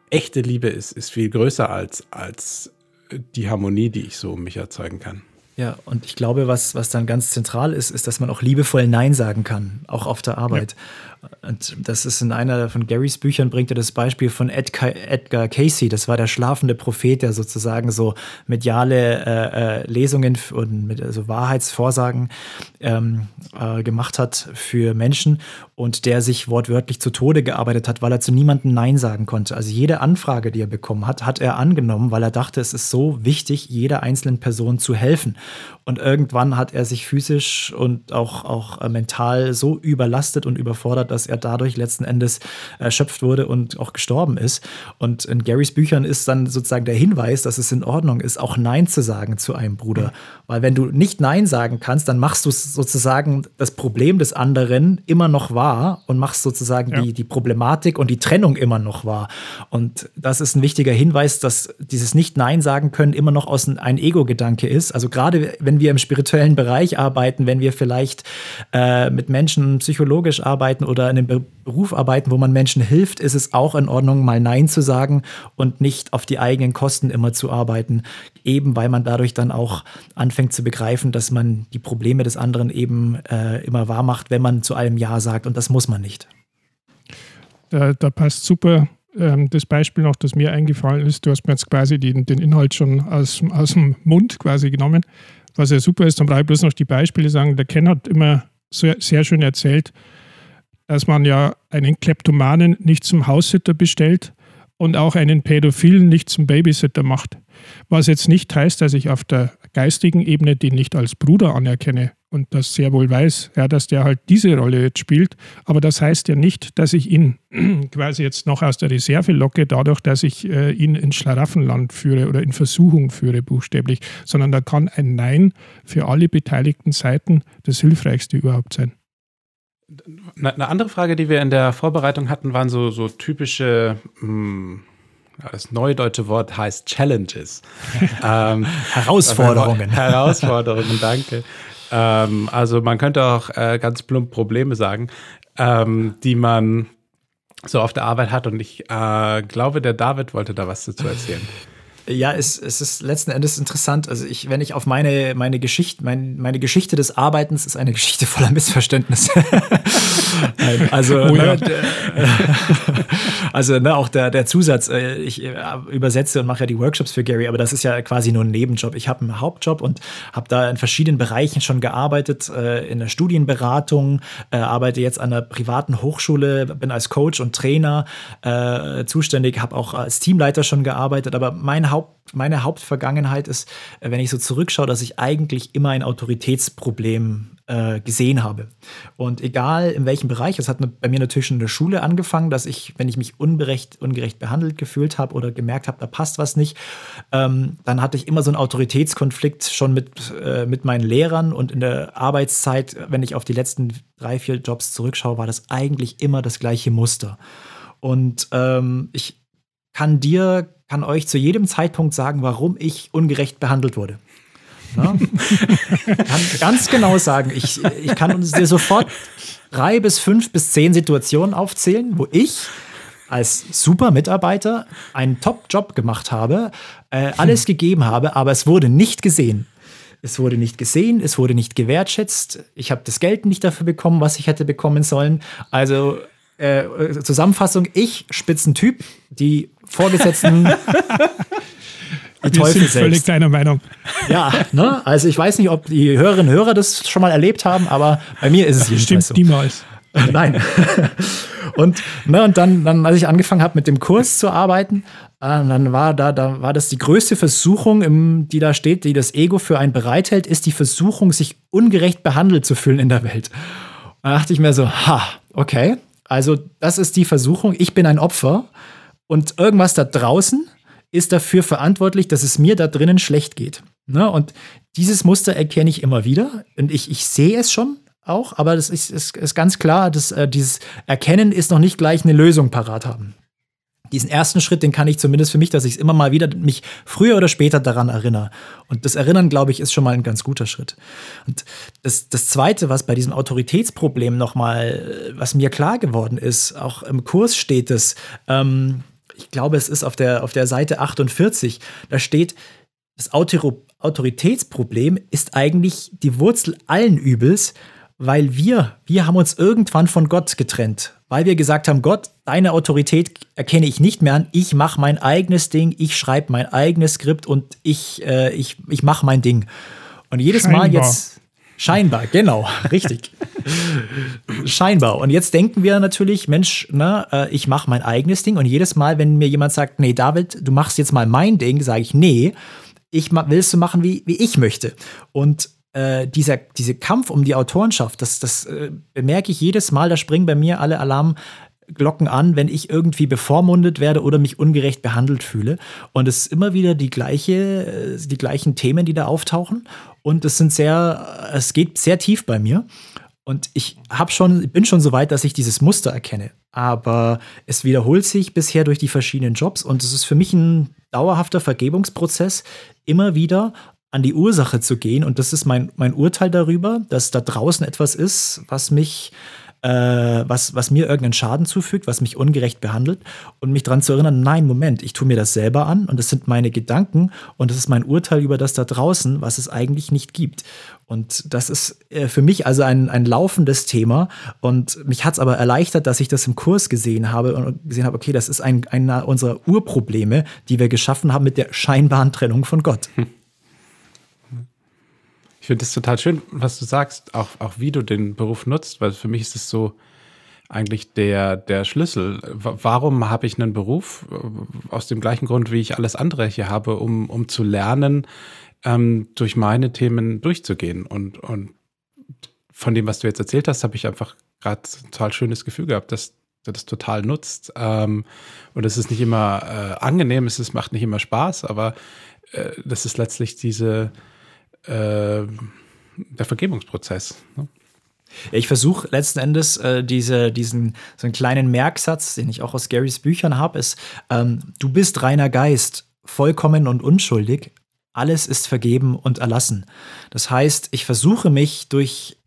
[0.09, 2.73] echte Liebe ist, ist viel größer als, als
[3.35, 5.21] die Harmonie, die ich so um mich erzeugen kann.
[5.55, 8.87] Ja, und ich glaube, was, was dann ganz zentral ist, ist, dass man auch liebevoll
[8.87, 10.73] Nein sagen kann, auch auf der Arbeit.
[10.73, 10.77] Ja.
[11.41, 15.47] Und das ist in einer von Garys Büchern, bringt er das Beispiel von Edgar, Edgar
[15.47, 15.89] Casey.
[15.89, 18.15] Das war der schlafende Prophet, der sozusagen so
[18.47, 22.29] mediale äh, äh, Lesungen und mit, also Wahrheitsvorsagen
[22.79, 23.27] ähm,
[23.59, 25.39] äh, gemacht hat für Menschen
[25.75, 29.55] und der sich wortwörtlich zu Tode gearbeitet hat, weil er zu niemandem Nein sagen konnte.
[29.55, 32.89] Also jede Anfrage, die er bekommen hat, hat er angenommen, weil er dachte, es ist
[32.89, 35.37] so wichtig, jeder einzelnen Person zu helfen.
[35.85, 41.06] Und irgendwann hat er sich physisch und auch, auch äh, mental so überlastet und überfordert,
[41.07, 42.39] dass er dadurch letzten Endes
[42.79, 44.67] erschöpft wurde und auch gestorben ist.
[44.97, 48.57] Und in Garys Büchern ist dann sozusagen der Hinweis, dass es in Ordnung ist, auch
[48.57, 50.11] Nein zu sagen zu einem Bruder.
[50.47, 55.01] Weil wenn du nicht Nein sagen kannst, dann machst du sozusagen das Problem des anderen
[55.05, 57.01] immer noch wahr und machst sozusagen ja.
[57.01, 59.27] die, die Problematik und die Trennung immer noch wahr.
[59.69, 63.97] Und das ist ein wichtiger Hinweis, dass dieses Nicht-Nein sagen können immer noch aus ein
[63.97, 64.91] Ego-Gedanke ist.
[64.91, 68.23] Also gerade wenn wir im spirituellen Bereich arbeiten, wenn wir vielleicht
[68.73, 73.35] äh, mit Menschen psychologisch arbeiten oder in einem Beruf arbeiten, wo man Menschen hilft, ist
[73.35, 75.23] es auch in Ordnung, mal Nein zu sagen
[75.55, 78.03] und nicht auf die eigenen Kosten immer zu arbeiten,
[78.43, 79.83] eben weil man dadurch dann auch
[80.15, 84.41] anfängt zu begreifen, dass man die Probleme des anderen eben äh, immer wahr macht, wenn
[84.41, 86.27] man zu allem Ja sagt und das muss man nicht.
[87.69, 91.25] Da, da passt super ähm, das Beispiel noch, das mir eingefallen ist.
[91.25, 95.01] Du hast mir jetzt quasi den, den Inhalt schon aus, aus dem Mund quasi genommen
[95.57, 97.55] was ja super ist, dann brauche ich bloß noch die Beispiele sagen.
[97.55, 99.91] Der Ken hat immer sehr, sehr schön erzählt,
[100.87, 104.33] dass man ja einen Kleptomanen nicht zum Haussitter bestellt
[104.77, 107.37] und auch einen Pädophilen nicht zum Babysitter macht.
[107.89, 112.11] Was jetzt nicht heißt, dass ich auf der geistigen Ebene den nicht als Bruder anerkenne
[112.29, 115.35] und das sehr wohl weiß, ja, dass der halt diese Rolle jetzt spielt.
[115.65, 117.39] Aber das heißt ja nicht, dass ich ihn
[117.91, 122.27] quasi jetzt noch aus der Reserve locke, dadurch, dass ich äh, ihn ins Schlaraffenland führe
[122.27, 125.53] oder in Versuchung führe, buchstäblich, sondern da kann ein Nein
[125.85, 128.91] für alle beteiligten Seiten das Hilfreichste überhaupt sein.
[130.39, 133.97] Eine andere Frage, die wir in der Vorbereitung hatten, waren so, so typische.
[134.19, 134.83] Mh, hm,
[135.51, 137.61] das neudeutsche Wort heißt Challenges.
[138.23, 139.89] ähm, Herausforderungen.
[139.91, 141.43] Herausforderungen, danke.
[141.91, 145.09] Ähm, also man könnte auch äh, ganz plump Probleme sagen,
[145.57, 146.87] ähm, die man
[147.65, 148.47] so auf der Arbeit hat.
[148.47, 151.47] Und ich äh, glaube, der David wollte da was dazu erzählen.
[152.09, 154.07] Ja, es, es ist letzten Endes interessant.
[154.07, 157.91] Also ich, wenn ich auf meine, meine Geschichte, mein, meine Geschichte des Arbeitens ist eine
[157.91, 159.31] Geschichte voller Missverständnisse.
[160.91, 161.55] also, oh, ja.
[161.55, 161.59] ne,
[163.53, 165.53] also ne, auch der, der Zusatz, äh, ich äh,
[165.91, 168.51] übersetze und mache ja die Workshops für Gary, aber das ist ja quasi nur ein
[168.51, 168.95] Nebenjob.
[168.95, 169.99] Ich habe einen Hauptjob und
[170.31, 175.41] habe da in verschiedenen Bereichen schon gearbeitet, äh, in der Studienberatung, arbeite jetzt an einer
[175.41, 178.05] privaten Hochschule, bin als Coach und Trainer
[179.05, 184.11] zuständig, habe auch als Teamleiter schon gearbeitet, aber mein Haupt Haupt, meine Hauptvergangenheit ist, äh,
[184.11, 188.67] wenn ich so zurückschaue, dass ich eigentlich immer ein Autoritätsproblem äh, gesehen habe.
[189.17, 192.49] Und egal in welchem Bereich, es hat bei mir natürlich schon in der Schule angefangen,
[192.49, 196.37] dass ich, wenn ich mich unberecht, ungerecht behandelt gefühlt habe oder gemerkt habe, da passt
[196.37, 196.77] was nicht,
[197.31, 201.71] ähm, dann hatte ich immer so einen Autoritätskonflikt schon mit, äh, mit meinen Lehrern und
[201.71, 206.21] in der Arbeitszeit, wenn ich auf die letzten drei, vier Jobs zurückschaue, war das eigentlich
[206.21, 207.37] immer das gleiche Muster.
[207.99, 209.41] Und ähm, ich
[209.93, 214.17] kann dir kann euch zu jedem Zeitpunkt sagen, warum ich ungerecht behandelt wurde.
[214.95, 219.07] Kann ganz genau sagen, ich, ich kann dir sofort
[219.69, 222.67] drei bis fünf bis zehn Situationen aufzählen, wo ich
[223.27, 226.71] als super Mitarbeiter einen Top-Job gemacht habe,
[227.09, 229.67] äh, alles gegeben habe, aber es wurde nicht gesehen.
[230.21, 232.63] Es wurde nicht gesehen, es wurde nicht gewertschätzt.
[232.73, 235.41] Ich habe das Geld nicht dafür bekommen, was ich hätte bekommen sollen.
[235.69, 236.17] Also
[236.57, 240.69] äh, Zusammenfassung, ich, Spitzentyp, die Vorgesetzten
[242.45, 243.81] die Wir sind völlig deiner Meinung.
[244.29, 245.05] Ja, ne?
[245.05, 248.21] also ich weiß nicht, ob die Hörerinnen und Hörer das schon mal erlebt haben, aber
[248.41, 249.33] bei mir ist es jedenfalls Stimmt so.
[249.33, 249.83] niemals.
[250.31, 250.61] Nein.
[251.75, 255.03] und, ne, und dann, dann, als ich angefangen habe, mit dem Kurs zu arbeiten,
[255.39, 259.13] äh, dann war da, da war das die größte Versuchung, im, die da steht, die
[259.13, 263.23] das Ego für einen bereithält, ist die Versuchung, sich ungerecht behandelt zu fühlen in der
[263.23, 263.51] Welt.
[264.23, 265.21] Da dachte ich mir so, ha,
[265.53, 265.97] okay,
[266.29, 268.65] also das ist die Versuchung, ich bin ein Opfer.
[269.27, 270.67] Und irgendwas da draußen
[271.11, 273.83] ist dafür verantwortlich, dass es mir da drinnen schlecht geht.
[274.05, 274.29] Ne?
[274.29, 274.53] Und
[274.95, 276.63] dieses Muster erkenne ich immer wieder.
[276.77, 280.31] Und ich, ich sehe es schon auch, aber das ist, ist, ist ganz klar, dass
[280.31, 283.35] äh, dieses Erkennen ist noch nicht gleich eine Lösung parat haben
[284.11, 286.53] diesen ersten Schritt, den kann ich zumindest für mich, dass ich es immer mal wieder
[286.55, 288.51] mich früher oder später daran erinnere.
[288.87, 290.95] Und das Erinnern, glaube ich, ist schon mal ein ganz guter Schritt.
[291.47, 291.65] Und
[292.03, 297.23] das, das Zweite, was bei diesem Autoritätsproblem nochmal, was mir klar geworden ist, auch im
[297.23, 298.15] Kurs steht es,
[298.47, 299.03] ähm,
[299.35, 302.55] ich glaube, es ist auf der, auf der Seite 48, da steht,
[303.15, 307.73] das Autor Autoritätsproblem ist eigentlich die Wurzel allen Übels,
[308.19, 312.71] weil wir, wir haben uns irgendwann von Gott getrennt weil wir gesagt haben, Gott, deine
[312.71, 314.47] Autorität erkenne ich nicht mehr an.
[314.53, 319.03] Ich mache mein eigenes Ding, ich schreibe mein eigenes Skript und ich, äh, ich, ich
[319.03, 319.65] mache mein Ding.
[320.29, 320.87] Und jedes scheinbar.
[320.87, 321.41] Mal jetzt.
[321.79, 323.31] Scheinbar, genau, richtig.
[324.65, 325.17] scheinbar.
[325.17, 328.57] Und jetzt denken wir natürlich, Mensch, ne, äh, ich mache mein eigenes Ding.
[328.57, 331.83] Und jedes Mal, wenn mir jemand sagt, nee, David, du machst jetzt mal mein Ding,
[331.83, 332.53] sage ich, nee,
[333.11, 334.93] ich willst du machen, wie, wie ich möchte.
[335.33, 340.09] Und äh, dieser, diese Kampf um die Autorenschaft, das, das äh, bemerke ich jedes Mal,
[340.09, 340.99] da springen bei mir alle
[341.87, 345.77] Alarmglocken an, wenn ich irgendwie bevormundet werde oder mich ungerecht behandelt fühle.
[346.13, 349.87] Und es ist immer wieder die gleiche, äh, die gleichen Themen, die da auftauchen.
[350.21, 352.85] Und es sind sehr, es geht sehr tief bei mir.
[353.43, 356.51] Und ich habe schon, bin schon so weit, dass ich dieses Muster erkenne.
[356.71, 360.93] Aber es wiederholt sich bisher durch die verschiedenen Jobs und es ist für mich ein
[361.11, 362.65] dauerhafter Vergebungsprozess,
[363.05, 363.73] immer wieder
[364.11, 365.23] an die Ursache zu gehen.
[365.23, 369.31] Und das ist mein, mein Urteil darüber, dass da draußen etwas ist, was mich,
[369.81, 369.89] äh,
[370.47, 373.19] was, was mir irgendeinen Schaden zufügt, was mich ungerecht behandelt
[373.59, 376.29] und mich daran zu erinnern, nein, Moment, ich tue mir das selber an und das
[376.29, 380.11] sind meine Gedanken und das ist mein Urteil über das da draußen, was es eigentlich
[380.11, 380.63] nicht gibt.
[381.05, 384.27] Und das ist äh, für mich also ein, ein laufendes Thema.
[384.59, 388.05] Und mich hat es aber erleichtert, dass ich das im Kurs gesehen habe und gesehen
[388.05, 392.33] habe, okay, das ist ein, einer unserer Urprobleme, die wir geschaffen haben mit der scheinbaren
[392.33, 393.09] Trennung von Gott.
[393.15, 393.27] Hm.
[395.67, 399.01] Ich finde es total schön, was du sagst, auch, auch wie du den Beruf nutzt,
[399.01, 399.95] weil für mich ist es so
[400.69, 402.39] eigentlich der, der Schlüssel.
[402.53, 404.25] Warum habe ich einen Beruf?
[404.87, 408.27] Aus dem gleichen Grund, wie ich alles andere hier habe, um, um zu lernen,
[408.85, 411.05] ähm, durch meine Themen durchzugehen.
[411.05, 411.71] Und, und
[412.71, 415.87] von dem, was du jetzt erzählt hast, habe ich einfach gerade ein total schönes Gefühl
[415.87, 417.73] gehabt, dass du das total nutzt.
[417.75, 418.23] Ähm,
[418.73, 421.93] und es ist nicht immer äh, angenehm, es ist, macht nicht immer Spaß, aber
[422.53, 424.17] äh, das ist letztlich diese äh,
[424.87, 427.35] der Vergebungsprozess.
[427.55, 427.67] Ne?
[428.51, 432.89] ich versuche letzten Endes äh, diese, diesen so einen kleinen Merksatz, den ich auch aus
[432.89, 433.97] Garys Büchern habe, ist,
[434.29, 437.71] ähm, du bist reiner Geist, vollkommen und unschuldig,
[438.13, 439.85] alles ist vergeben und erlassen.
[440.29, 442.37] Das heißt, ich versuche mich durch,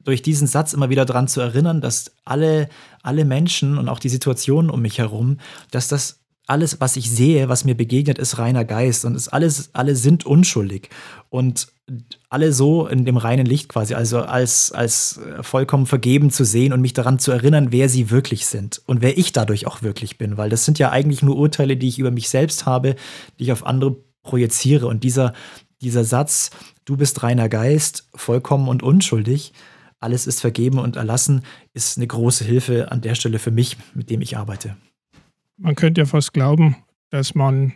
[0.00, 2.68] durch diesen Satz immer wieder daran zu erinnern, dass alle,
[3.02, 5.38] alle Menschen und auch die Situationen um mich herum,
[5.70, 9.70] dass das alles, was ich sehe, was mir begegnet, ist reiner Geist und ist alles,
[9.74, 10.90] alle sind unschuldig
[11.28, 11.68] und
[12.28, 16.80] alle so in dem reinen Licht quasi, also als, als vollkommen vergeben zu sehen und
[16.80, 20.36] mich daran zu erinnern, wer sie wirklich sind und wer ich dadurch auch wirklich bin,
[20.36, 22.96] weil das sind ja eigentlich nur Urteile, die ich über mich selbst habe,
[23.38, 25.34] die ich auf andere projiziere und dieser,
[25.80, 26.50] dieser Satz,
[26.84, 29.52] du bist reiner Geist, vollkommen und unschuldig,
[30.00, 34.10] alles ist vergeben und erlassen, ist eine große Hilfe an der Stelle für mich, mit
[34.10, 34.76] dem ich arbeite
[35.62, 36.76] man könnte ja fast glauben,
[37.10, 37.74] dass man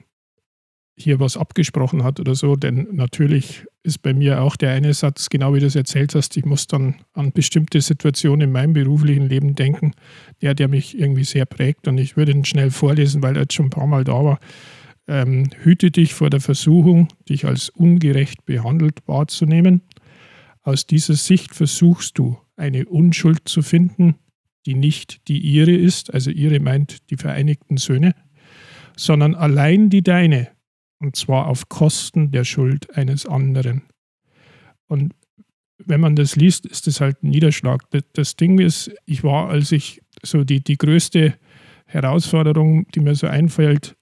[0.99, 5.29] hier was abgesprochen hat oder so, denn natürlich ist bei mir auch der eine Satz,
[5.29, 9.29] genau wie du es erzählt hast, ich muss dann an bestimmte Situationen in meinem beruflichen
[9.29, 9.93] Leben denken,
[10.41, 13.55] der, der mich irgendwie sehr prägt und ich würde ihn schnell vorlesen, weil er jetzt
[13.55, 14.41] schon ein paar Mal da war.
[15.07, 19.83] Ähm, hüte dich vor der Versuchung, dich als ungerecht behandelt wahrzunehmen.
[20.63, 24.17] Aus dieser Sicht versuchst du, eine Unschuld zu finden,
[24.67, 28.15] die nicht die ihre ist, also ihre meint die Vereinigten Söhne,
[28.97, 30.49] sondern allein die deine,
[30.99, 33.83] und zwar auf Kosten der Schuld eines anderen.
[34.89, 35.15] Und
[35.79, 37.83] wenn man das liest, ist das halt ein Niederschlag.
[38.15, 41.35] Das Ding ist, ich war, als ich so die, die größte
[41.87, 43.97] Herausforderung, die mir so einfällt,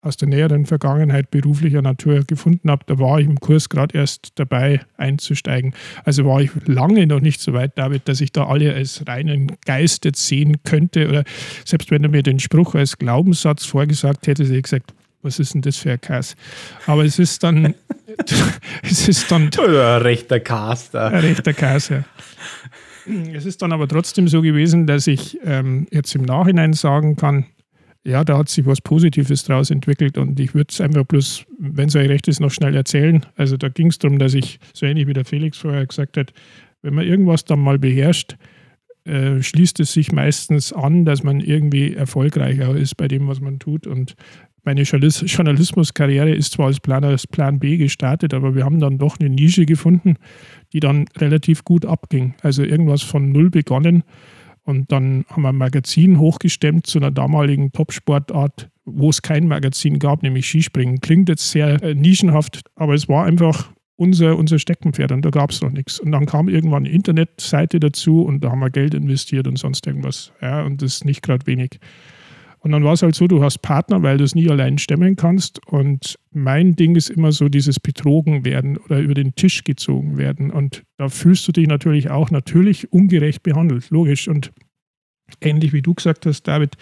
[0.00, 4.30] aus der näheren Vergangenheit beruflicher Natur gefunden habe, da war ich im Kurs gerade erst
[4.36, 5.74] dabei einzusteigen.
[6.04, 9.52] Also war ich lange noch nicht so weit, David, dass ich da alle als reinen
[9.66, 11.08] Geist jetzt sehen könnte.
[11.08, 11.24] Oder
[11.64, 15.54] selbst wenn er mir den Spruch als Glaubenssatz vorgesagt hätte, hätte ich gesagt, was ist
[15.54, 16.36] denn das für ein Kass?
[16.86, 17.74] Aber es ist dann,
[18.82, 19.50] es ist dann.
[19.58, 21.08] Oder rechter Caster.
[21.08, 22.04] Ein rechter Kass, ja.
[23.32, 27.46] Es ist dann aber trotzdem so gewesen, dass ich ähm, jetzt im Nachhinein sagen kann,
[28.04, 31.88] ja, da hat sich was Positives daraus entwickelt und ich würde es einfach bloß, wenn
[31.88, 33.26] es euch recht ist, noch schnell erzählen.
[33.36, 36.32] Also da ging es darum, dass ich, so ähnlich wie der Felix vorher gesagt hat,
[36.82, 38.36] wenn man irgendwas dann mal beherrscht,
[39.04, 43.58] äh, schließt es sich meistens an, dass man irgendwie erfolgreicher ist bei dem, was man
[43.58, 43.86] tut.
[43.86, 44.14] Und
[44.64, 49.18] meine Journalismuskarriere ist zwar als Plan, als Plan B gestartet, aber wir haben dann doch
[49.18, 50.16] eine Nische gefunden,
[50.72, 52.34] die dann relativ gut abging.
[52.42, 54.02] Also irgendwas von null begonnen
[54.68, 59.98] und dann haben wir ein Magazin hochgestemmt zu einer damaligen Top-Sportart, wo es kein Magazin
[59.98, 61.00] gab, nämlich Skispringen.
[61.00, 65.52] Klingt jetzt sehr äh, nischenhaft, aber es war einfach unser, unser Steckenpferd und da gab
[65.52, 65.98] es noch nichts.
[65.98, 69.86] Und dann kam irgendwann eine Internetseite dazu und da haben wir Geld investiert und sonst
[69.86, 70.32] irgendwas.
[70.42, 71.80] Ja, und das ist nicht gerade wenig.
[72.68, 75.16] Und dann war es halt so, du hast Partner, weil du es nie allein stemmen
[75.16, 75.66] kannst.
[75.68, 80.50] Und mein Ding ist immer so dieses Betrogen werden oder über den Tisch gezogen werden.
[80.50, 84.28] Und da fühlst du dich natürlich auch natürlich ungerecht behandelt, logisch.
[84.28, 84.52] Und
[85.40, 86.76] ähnlich wie du gesagt hast, David,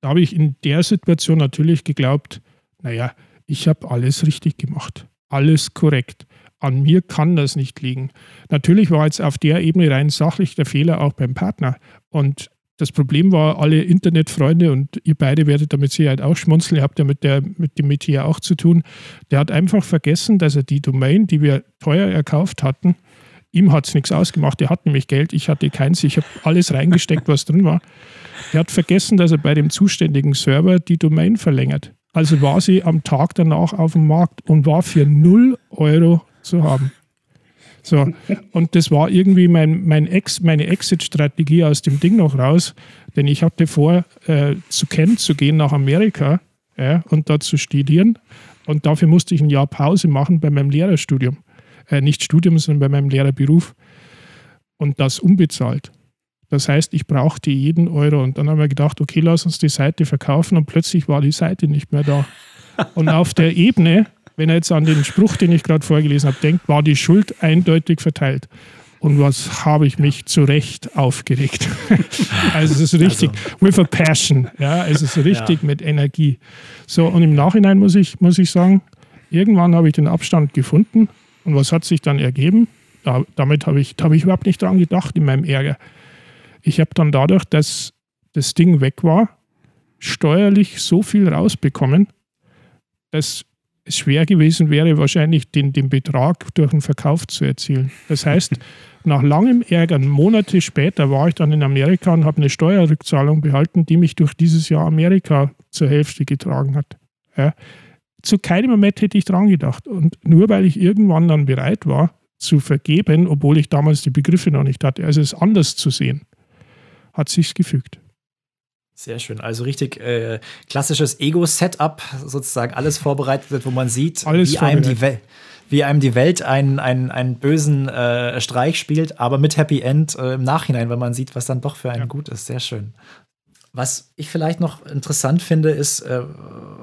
[0.00, 2.42] da habe ich in der Situation natürlich geglaubt,
[2.82, 3.12] naja,
[3.46, 6.26] ich habe alles richtig gemacht, alles korrekt.
[6.58, 8.10] An mir kann das nicht liegen.
[8.50, 11.76] Natürlich war jetzt auf der Ebene rein sachlich der Fehler auch beim Partner.
[12.08, 16.82] Und das Problem war, alle Internetfreunde und ihr beide werdet damit Sicherheit auch schmunzeln, ihr
[16.82, 18.82] habt ja mit, der, mit dem Metier auch zu tun.
[19.30, 22.96] Der hat einfach vergessen, dass er die Domain, die wir teuer erkauft hatten,
[23.52, 24.60] ihm hat es nichts ausgemacht.
[24.60, 26.04] Er hat nämlich Geld, ich hatte keins.
[26.04, 27.80] Ich habe alles reingesteckt, was drin war.
[28.52, 31.94] Er hat vergessen, dass er bei dem zuständigen Server die Domain verlängert.
[32.12, 36.62] Also war sie am Tag danach auf dem Markt und war für 0 Euro zu
[36.62, 36.92] haben.
[37.86, 38.04] So,
[38.50, 42.74] und das war irgendwie mein, mein Ex, meine Exit-Strategie aus dem Ding noch raus,
[43.14, 46.40] denn ich hatte vor, äh, zu Kent zu gehen nach Amerika
[46.76, 48.18] ja, und dort zu studieren.
[48.66, 51.38] Und dafür musste ich ein Jahr Pause machen bei meinem Lehrerstudium.
[51.88, 53.76] Äh, nicht Studium, sondern bei meinem Lehrerberuf.
[54.78, 55.92] Und das unbezahlt.
[56.48, 58.20] Das heißt, ich brauchte jeden Euro.
[58.20, 60.58] Und dann haben wir gedacht, okay, lass uns die Seite verkaufen.
[60.58, 62.26] Und plötzlich war die Seite nicht mehr da.
[62.96, 66.38] Und auf der Ebene wenn er jetzt an den Spruch, den ich gerade vorgelesen habe,
[66.42, 68.48] denkt, war die Schuld eindeutig verteilt.
[68.98, 71.68] Und was habe ich mich zu Recht aufgeregt.
[72.54, 73.56] also es ist richtig, also.
[73.60, 74.48] with a passion.
[74.58, 75.66] Ja, es ist richtig ja.
[75.66, 76.38] mit Energie.
[76.86, 78.82] So, und im Nachhinein muss ich, muss ich sagen,
[79.30, 81.08] irgendwann habe ich den Abstand gefunden.
[81.44, 82.68] Und was hat sich dann ergeben?
[83.04, 85.78] Da, damit habe ich, da habe ich überhaupt nicht dran gedacht in meinem Ärger.
[86.62, 87.92] Ich habe dann dadurch, dass
[88.32, 89.28] das Ding weg war,
[89.98, 92.08] steuerlich so viel rausbekommen,
[93.12, 93.44] dass
[93.88, 97.90] schwer gewesen wäre, wahrscheinlich den, den Betrag durch den Verkauf zu erzielen.
[98.08, 98.54] Das heißt,
[99.04, 103.86] nach langem Ärgern, Monate später, war ich dann in Amerika und habe eine Steuerrückzahlung behalten,
[103.86, 106.98] die mich durch dieses Jahr Amerika zur Hälfte getragen hat.
[107.36, 107.54] Ja.
[108.22, 109.86] Zu keinem Moment hätte ich dran gedacht.
[109.86, 114.50] Und nur weil ich irgendwann dann bereit war, zu vergeben, obwohl ich damals die Begriffe
[114.50, 116.22] noch nicht hatte, also es anders zu sehen,
[117.12, 117.98] hat sich's gefügt.
[118.98, 119.42] Sehr schön.
[119.42, 124.80] Also richtig äh, klassisches Ego-Setup, sozusagen alles vorbereitet wird, wo man sieht, alles wie, einem
[124.80, 124.96] die
[125.68, 130.16] wie einem die Welt einen, einen, einen bösen äh, Streich spielt, aber mit Happy End
[130.18, 132.06] äh, im Nachhinein, weil man sieht, was dann doch für einen ja.
[132.06, 132.46] gut ist.
[132.46, 132.94] Sehr schön.
[133.76, 136.22] Was ich vielleicht noch interessant finde, ist, äh,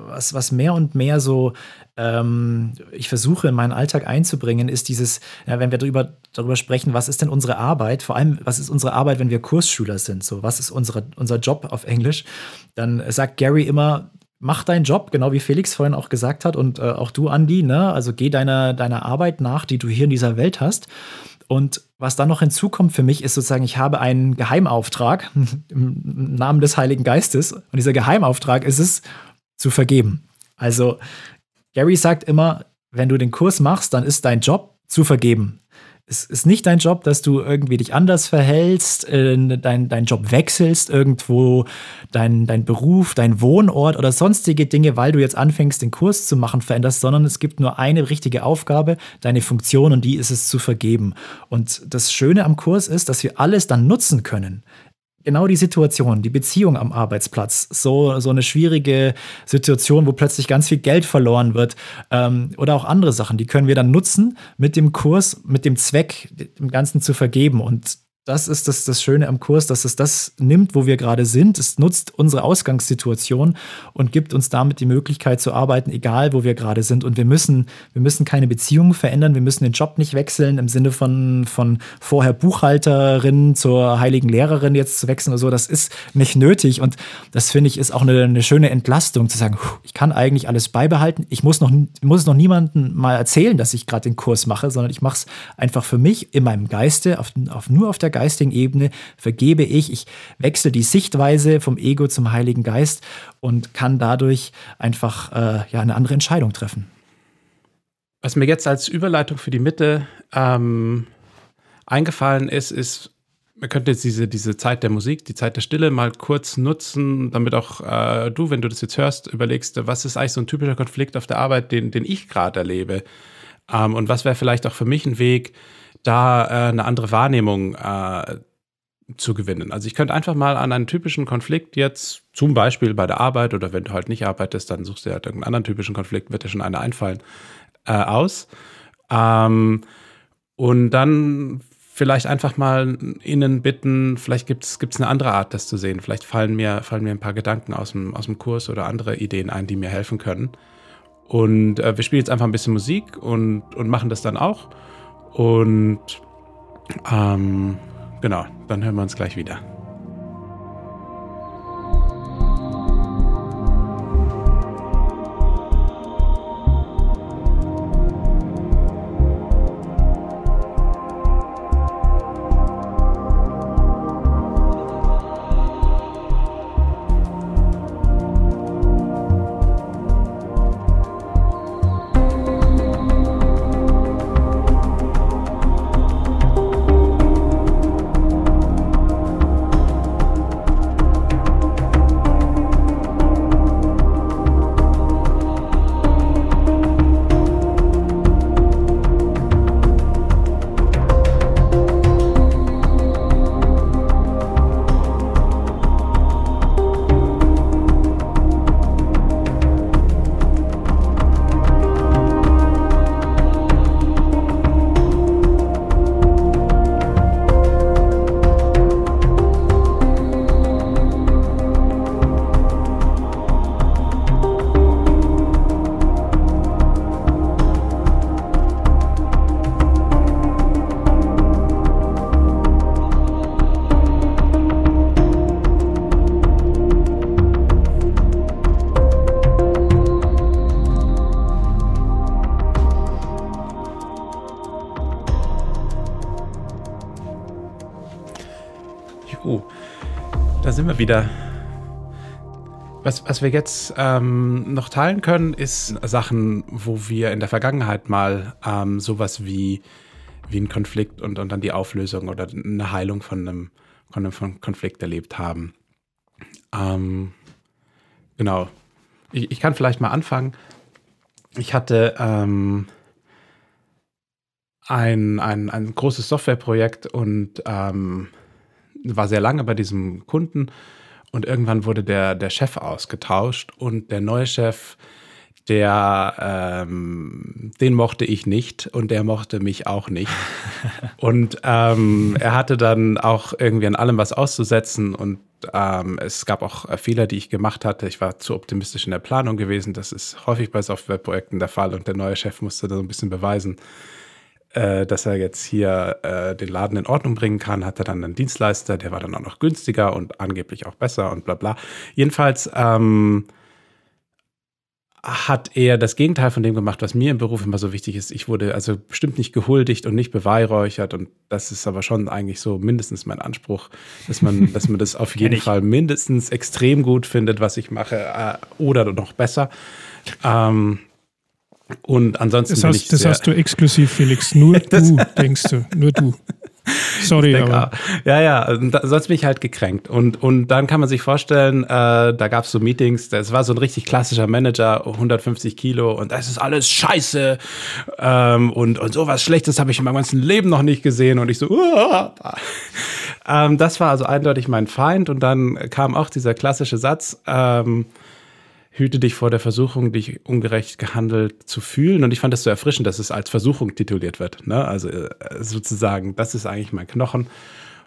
[0.08, 1.53] was, was mehr und mehr so
[1.97, 6.94] ähm, ich versuche in meinen Alltag einzubringen, ist dieses, ja, wenn wir darüber, darüber sprechen,
[6.94, 10.23] was ist denn unsere Arbeit, vor allem, was ist unsere Arbeit, wenn wir Kursschüler sind,
[10.23, 12.25] so, was ist unsere, unser Job auf Englisch,
[12.75, 16.79] dann sagt Gary immer, mach deinen Job, genau wie Felix vorhin auch gesagt hat und
[16.79, 17.94] äh, auch du, Andi, ne?
[17.94, 20.87] also geh deiner, deiner Arbeit nach, die du hier in dieser Welt hast.
[21.54, 25.29] Und was dann noch hinzukommt für mich, ist sozusagen, ich habe einen Geheimauftrag
[25.69, 27.51] im Namen des Heiligen Geistes.
[27.51, 29.04] Und dieser Geheimauftrag ist es,
[29.56, 30.23] zu vergeben.
[30.56, 30.97] Also
[31.75, 35.60] Gary sagt immer, wenn du den Kurs machst, dann ist dein Job zu vergeben.
[36.06, 40.31] Es ist nicht dein Job, dass du irgendwie dich anders verhältst, äh, dein, dein Job
[40.31, 41.63] wechselst, irgendwo
[42.12, 46.35] dein, dein Beruf, dein Wohnort oder sonstige Dinge, weil du jetzt anfängst, den Kurs zu
[46.35, 50.49] machen, veränderst, sondern es gibt nur eine richtige Aufgabe, deine Funktion und die ist es
[50.49, 51.13] zu vergeben.
[51.47, 54.63] Und das Schöne am Kurs ist, dass wir alles dann nutzen können
[55.24, 59.13] genau die Situation, die Beziehung am Arbeitsplatz, so, so eine schwierige
[59.46, 61.76] Situation, wo plötzlich ganz viel Geld verloren wird
[62.12, 65.76] ähm, oder auch andere Sachen, die können wir dann nutzen mit dem Kurs, mit dem
[65.76, 67.62] Zweck, dem Ganzen zu vergeben.
[67.62, 71.26] Und das ist das, das Schöne am Kurs, dass es das nimmt, wo wir gerade
[71.26, 71.60] sind.
[71.60, 73.58] Es nutzt unsere Ausgangssituation
[73.92, 77.04] und gibt uns damit die Möglichkeit zu arbeiten, egal wo wir gerade sind.
[77.04, 80.69] Und wir müssen, wir müssen keine Beziehungen verändern, wir müssen den Job nicht wechseln im
[80.69, 85.50] Sinne von, von vorher Buchhalterin zur heiligen Lehrerin jetzt zu wechseln oder so.
[85.50, 86.80] Das ist nicht nötig.
[86.80, 86.96] Und
[87.32, 90.69] das finde ich ist auch eine, eine schöne Entlastung, zu sagen, ich kann eigentlich alles
[90.69, 91.26] beibehalten.
[91.28, 91.71] Ich muss noch,
[92.02, 95.26] muss noch niemandem mal erzählen, dass ich gerade den Kurs mache, sondern ich mache es
[95.58, 99.92] einfach für mich in meinem Geiste, auf, auf, nur auf der geistigen Ebene vergebe ich,
[99.92, 100.06] ich
[100.38, 103.04] wechsle die Sichtweise vom Ego zum Heiligen Geist
[103.42, 106.88] und kann dadurch einfach äh, ja, eine andere Entscheidung treffen.
[108.22, 111.08] Was mir jetzt als Überleitung für die Mitte ähm,
[111.86, 113.12] eingefallen ist, ist,
[113.56, 117.32] man könnte jetzt diese, diese Zeit der Musik, die Zeit der Stille mal kurz nutzen,
[117.32, 120.48] damit auch äh, du, wenn du das jetzt hörst, überlegst, was ist eigentlich so ein
[120.48, 123.04] typischer Konflikt auf der Arbeit, den, den ich gerade erlebe.
[123.72, 125.54] Ähm, und was wäre vielleicht auch für mich ein Weg,
[126.04, 128.37] da äh, eine andere Wahrnehmung äh,
[129.17, 129.71] zu gewinnen.
[129.71, 133.54] Also ich könnte einfach mal an einen typischen Konflikt jetzt, zum Beispiel bei der Arbeit
[133.54, 136.43] oder wenn du halt nicht arbeitest, dann suchst du halt irgendeinen anderen typischen Konflikt, wird
[136.43, 137.21] dir schon einer einfallen,
[137.85, 138.47] äh, aus.
[139.10, 139.81] Ähm,
[140.56, 141.62] und dann
[141.93, 145.99] vielleicht einfach mal innen bitten, vielleicht gibt es eine andere Art, das zu sehen.
[145.99, 149.17] Vielleicht fallen mir, fallen mir ein paar Gedanken aus dem, aus dem Kurs oder andere
[149.17, 150.49] Ideen ein, die mir helfen können.
[151.27, 154.69] Und äh, wir spielen jetzt einfach ein bisschen Musik und, und machen das dann auch.
[155.34, 156.00] Und
[157.12, 157.77] ähm,
[158.21, 159.60] genau, dann hören wir uns gleich wieder.
[250.71, 251.29] Sind wir wieder.
[253.04, 258.08] Was, was wir jetzt ähm, noch teilen können, ist Sachen, wo wir in der Vergangenheit
[258.08, 259.81] mal ähm, sowas wie,
[260.48, 263.71] wie einen Konflikt und, und dann die Auflösung oder eine Heilung von einem,
[264.10, 265.73] von einem Konflikt erlebt haben.
[266.73, 267.33] Ähm,
[268.37, 268.69] genau.
[269.33, 270.54] Ich, ich kann vielleicht mal anfangen.
[271.58, 272.87] Ich hatte ähm,
[274.87, 278.29] ein, ein, ein großes Softwareprojekt und ähm,
[279.04, 280.67] war sehr lange bei diesem Kunden
[281.31, 284.98] und irgendwann wurde der, der Chef ausgetauscht und der neue Chef,
[285.67, 290.31] der, ähm, den mochte ich nicht und der mochte mich auch nicht.
[291.17, 295.39] und ähm, er hatte dann auch irgendwie an allem was auszusetzen und
[295.71, 298.06] Ähm, es gab auch Fehler, die ich gemacht hatte.
[298.06, 299.94] Ich war zu optimistisch in der Planung gewesen.
[299.94, 303.08] Das ist häufig bei Softwareprojekten der Fall und der neue Chef musste da so ein
[303.08, 303.77] bisschen beweisen,
[304.74, 307.86] äh, dass er jetzt hier äh, den Laden in Ordnung bringen kann.
[307.86, 311.46] Hatte dann einen Dienstleister, der war dann auch noch günstiger und angeblich auch besser und
[311.46, 311.76] bla bla.
[312.15, 313.46] Jedenfalls ähm,
[315.24, 318.30] hat er das Gegenteil von dem gemacht, was mir im Beruf immer so wichtig ist.
[318.32, 322.60] Ich wurde also bestimmt nicht gehuldigt und nicht beweihräuchert und das ist aber schon eigentlich
[322.60, 323.90] so mindestens mein Anspruch,
[324.28, 328.17] dass man, dass man das auf jeden Fall mindestens extrem gut findet, was ich mache
[328.17, 329.69] äh, oder noch besser.
[330.44, 331.00] Ähm,
[332.02, 334.56] und ansonsten das, hast, das hast du exklusiv, Felix.
[334.56, 335.85] Nur du, denkst du.
[335.96, 336.33] Nur du.
[337.21, 337.91] Sorry, denke, aber.
[338.25, 340.10] Ja, ja, sonst bin ich halt gekränkt.
[340.10, 343.63] Und, und dann kann man sich vorstellen, äh, da gab es so Meetings, das war
[343.63, 347.58] so ein richtig klassischer Manager, 150 Kilo und das ist alles scheiße.
[348.19, 351.39] Ähm, und, und sowas Schlechtes habe ich in meinem ganzen Leben noch nicht gesehen.
[351.39, 352.33] Und ich so, Uah!
[353.48, 355.29] ähm, das war also eindeutig mein Feind.
[355.29, 358.06] Und dann kam auch dieser klassische Satz, ähm,
[358.96, 362.23] hüte dich vor der Versuchung, dich ungerecht gehandelt zu fühlen.
[362.23, 364.67] Und ich fand das so erfrischend, dass es als Versuchung tituliert wird.
[364.67, 364.85] Ne?
[364.85, 365.29] Also äh,
[365.60, 367.48] sozusagen, das ist eigentlich mein Knochen.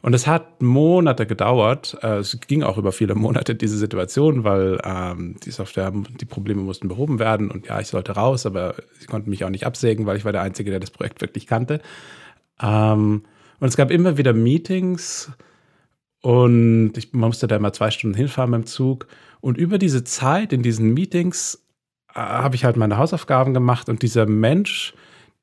[0.03, 1.99] Und es hat Monate gedauert.
[2.03, 6.63] Äh, es ging auch über viele Monate diese Situation, weil ähm, die Software, die Probleme
[6.63, 7.51] mussten behoben werden.
[7.51, 10.33] Und ja, ich sollte raus, aber sie konnten mich auch nicht absägen, weil ich war
[10.33, 11.81] der Einzige, der das Projekt wirklich kannte.
[12.63, 13.25] Ähm,
[13.59, 15.33] und es gab immer wieder Meetings
[16.21, 19.07] und ich, man musste da immer zwei Stunden hinfahren beim Zug.
[19.47, 21.63] Und über diese Zeit in diesen Meetings
[22.09, 24.93] äh, habe ich halt meine Hausaufgaben gemacht und dieser Mensch,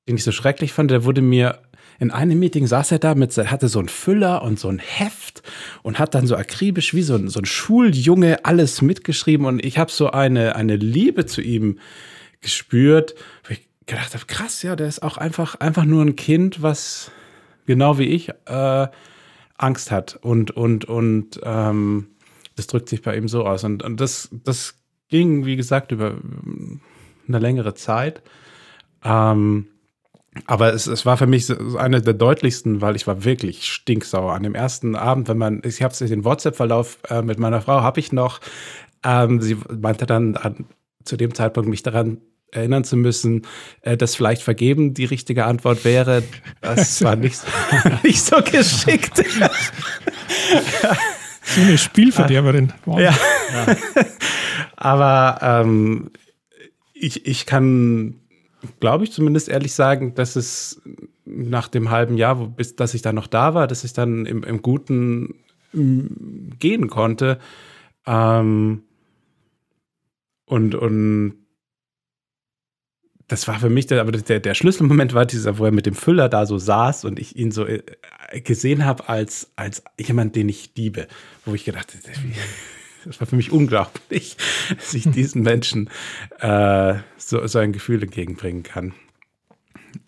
[0.09, 1.61] den ich so schrecklich fand, der wurde mir
[2.01, 5.41] in einem Meeting saß er da mit, hatte so einen Füller und so ein Heft
[5.83, 9.77] und hat dann so akribisch wie so ein, so ein Schuljunge alles mitgeschrieben und ich
[9.77, 11.79] habe so eine, eine Liebe zu ihm
[12.41, 16.61] gespürt, wo ich gedacht habe, krass, ja, der ist auch einfach, einfach nur ein Kind,
[16.61, 17.09] was
[17.67, 18.87] genau wie ich äh,
[19.57, 22.07] Angst hat und, und, und ähm,
[22.55, 23.63] das drückt sich bei ihm so aus.
[23.63, 24.75] Und, und das, das
[25.09, 26.17] ging, wie gesagt, über
[27.27, 28.21] eine längere Zeit.
[29.03, 29.67] Ähm,
[30.47, 34.33] aber es, es war für mich eine der deutlichsten, weil ich war wirklich stinksauer.
[34.33, 37.99] An dem ersten Abend, wenn man, ich habe den WhatsApp-Verlauf äh, mit meiner Frau, habe
[37.99, 38.39] ich noch.
[39.03, 40.65] Ähm, sie meinte dann an,
[41.03, 43.43] zu dem Zeitpunkt mich daran erinnern zu müssen,
[43.81, 46.23] äh, dass vielleicht vergeben die richtige Antwort wäre.
[46.61, 47.41] Das war nicht,
[48.03, 49.23] nicht so geschickt.
[51.55, 52.73] So eine Spielverderberin.
[52.85, 52.99] Wow.
[52.99, 53.11] Ja.
[53.53, 53.75] ja.
[54.75, 56.11] Aber ähm,
[56.93, 58.15] ich, ich kann,
[58.79, 60.81] glaube ich, zumindest ehrlich sagen, dass es
[61.25, 64.25] nach dem halben Jahr, wo, bis dass ich dann noch da war, dass ich dann
[64.25, 65.35] im, im Guten
[65.73, 67.39] gehen konnte.
[68.05, 68.83] Ähm,
[70.45, 71.42] und, und
[73.28, 75.95] das war für mich, der, aber der, der Schlüsselmoment war dieser, wo er mit dem
[75.95, 77.82] Füller da so saß und ich ihn so äh,
[78.43, 81.07] gesehen habe als, als jemand, den ich liebe.
[81.45, 82.13] Wo ich gedacht habe,
[83.05, 84.38] das war für mich unglaublich,
[84.76, 85.89] dass ich diesen Menschen
[86.39, 88.93] äh, so, so ein Gefühl entgegenbringen kann.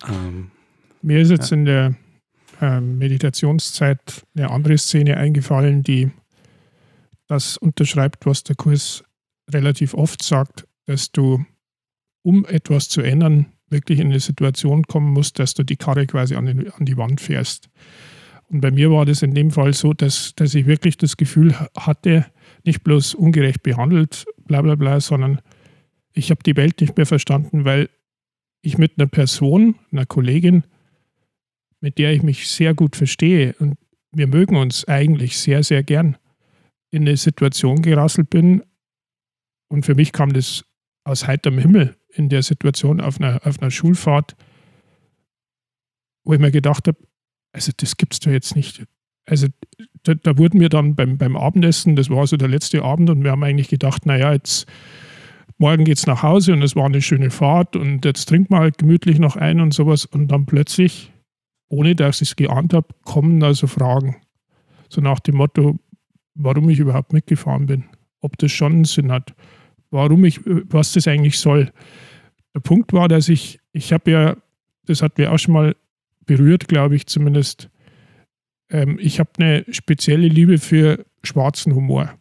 [0.08, 0.50] Ähm,
[1.02, 1.56] Mir ist jetzt ja.
[1.56, 1.94] in der
[2.60, 6.10] äh, Meditationszeit eine andere Szene eingefallen, die
[7.28, 9.04] das unterschreibt, was der Kurs
[9.50, 11.44] relativ oft sagt, dass du
[12.26, 16.34] um etwas zu ändern, wirklich in eine Situation kommen musst, dass du die Karre quasi
[16.34, 17.70] an, den, an die Wand fährst.
[18.48, 21.54] Und bei mir war das in dem Fall so, dass, dass ich wirklich das Gefühl
[21.76, 22.26] hatte,
[22.64, 25.40] nicht bloß ungerecht behandelt, bla bla bla, sondern
[26.14, 27.90] ich habe die Welt nicht mehr verstanden, weil
[28.60, 30.64] ich mit einer Person, einer Kollegin,
[31.80, 33.78] mit der ich mich sehr gut verstehe und
[34.10, 36.16] wir mögen uns eigentlich sehr, sehr gern,
[36.90, 38.64] in eine Situation gerasselt bin.
[39.68, 40.64] Und für mich kam das
[41.04, 44.36] aus heiterem Himmel in der Situation auf einer, auf einer Schulfahrt,
[46.24, 46.98] wo ich mir gedacht habe,
[47.52, 48.84] also das gibt's doch jetzt nicht.
[49.26, 49.48] Also
[50.02, 53.24] da, da, wurden wir dann beim, beim Abendessen, das war so der letzte Abend, und
[53.24, 54.66] wir haben eigentlich gedacht, naja, jetzt
[55.58, 58.78] morgen geht's nach Hause und es war eine schöne Fahrt und jetzt trinkt man halt
[58.78, 60.04] gemütlich noch ein und sowas.
[60.04, 61.12] Und dann plötzlich,
[61.68, 64.16] ohne dass ich es geahnt habe, kommen da so Fragen.
[64.88, 65.78] So nach dem Motto,
[66.34, 67.84] warum ich überhaupt mitgefahren bin,
[68.20, 69.34] ob das schon einen Sinn hat,
[69.90, 71.72] warum ich, was das eigentlich soll.
[72.54, 74.36] Der Punkt war, dass ich, ich habe ja,
[74.86, 75.76] das hat mir auch schon mal
[76.24, 77.70] berührt, glaube ich zumindest,
[78.70, 82.14] ähm, ich habe eine spezielle Liebe für schwarzen Humor.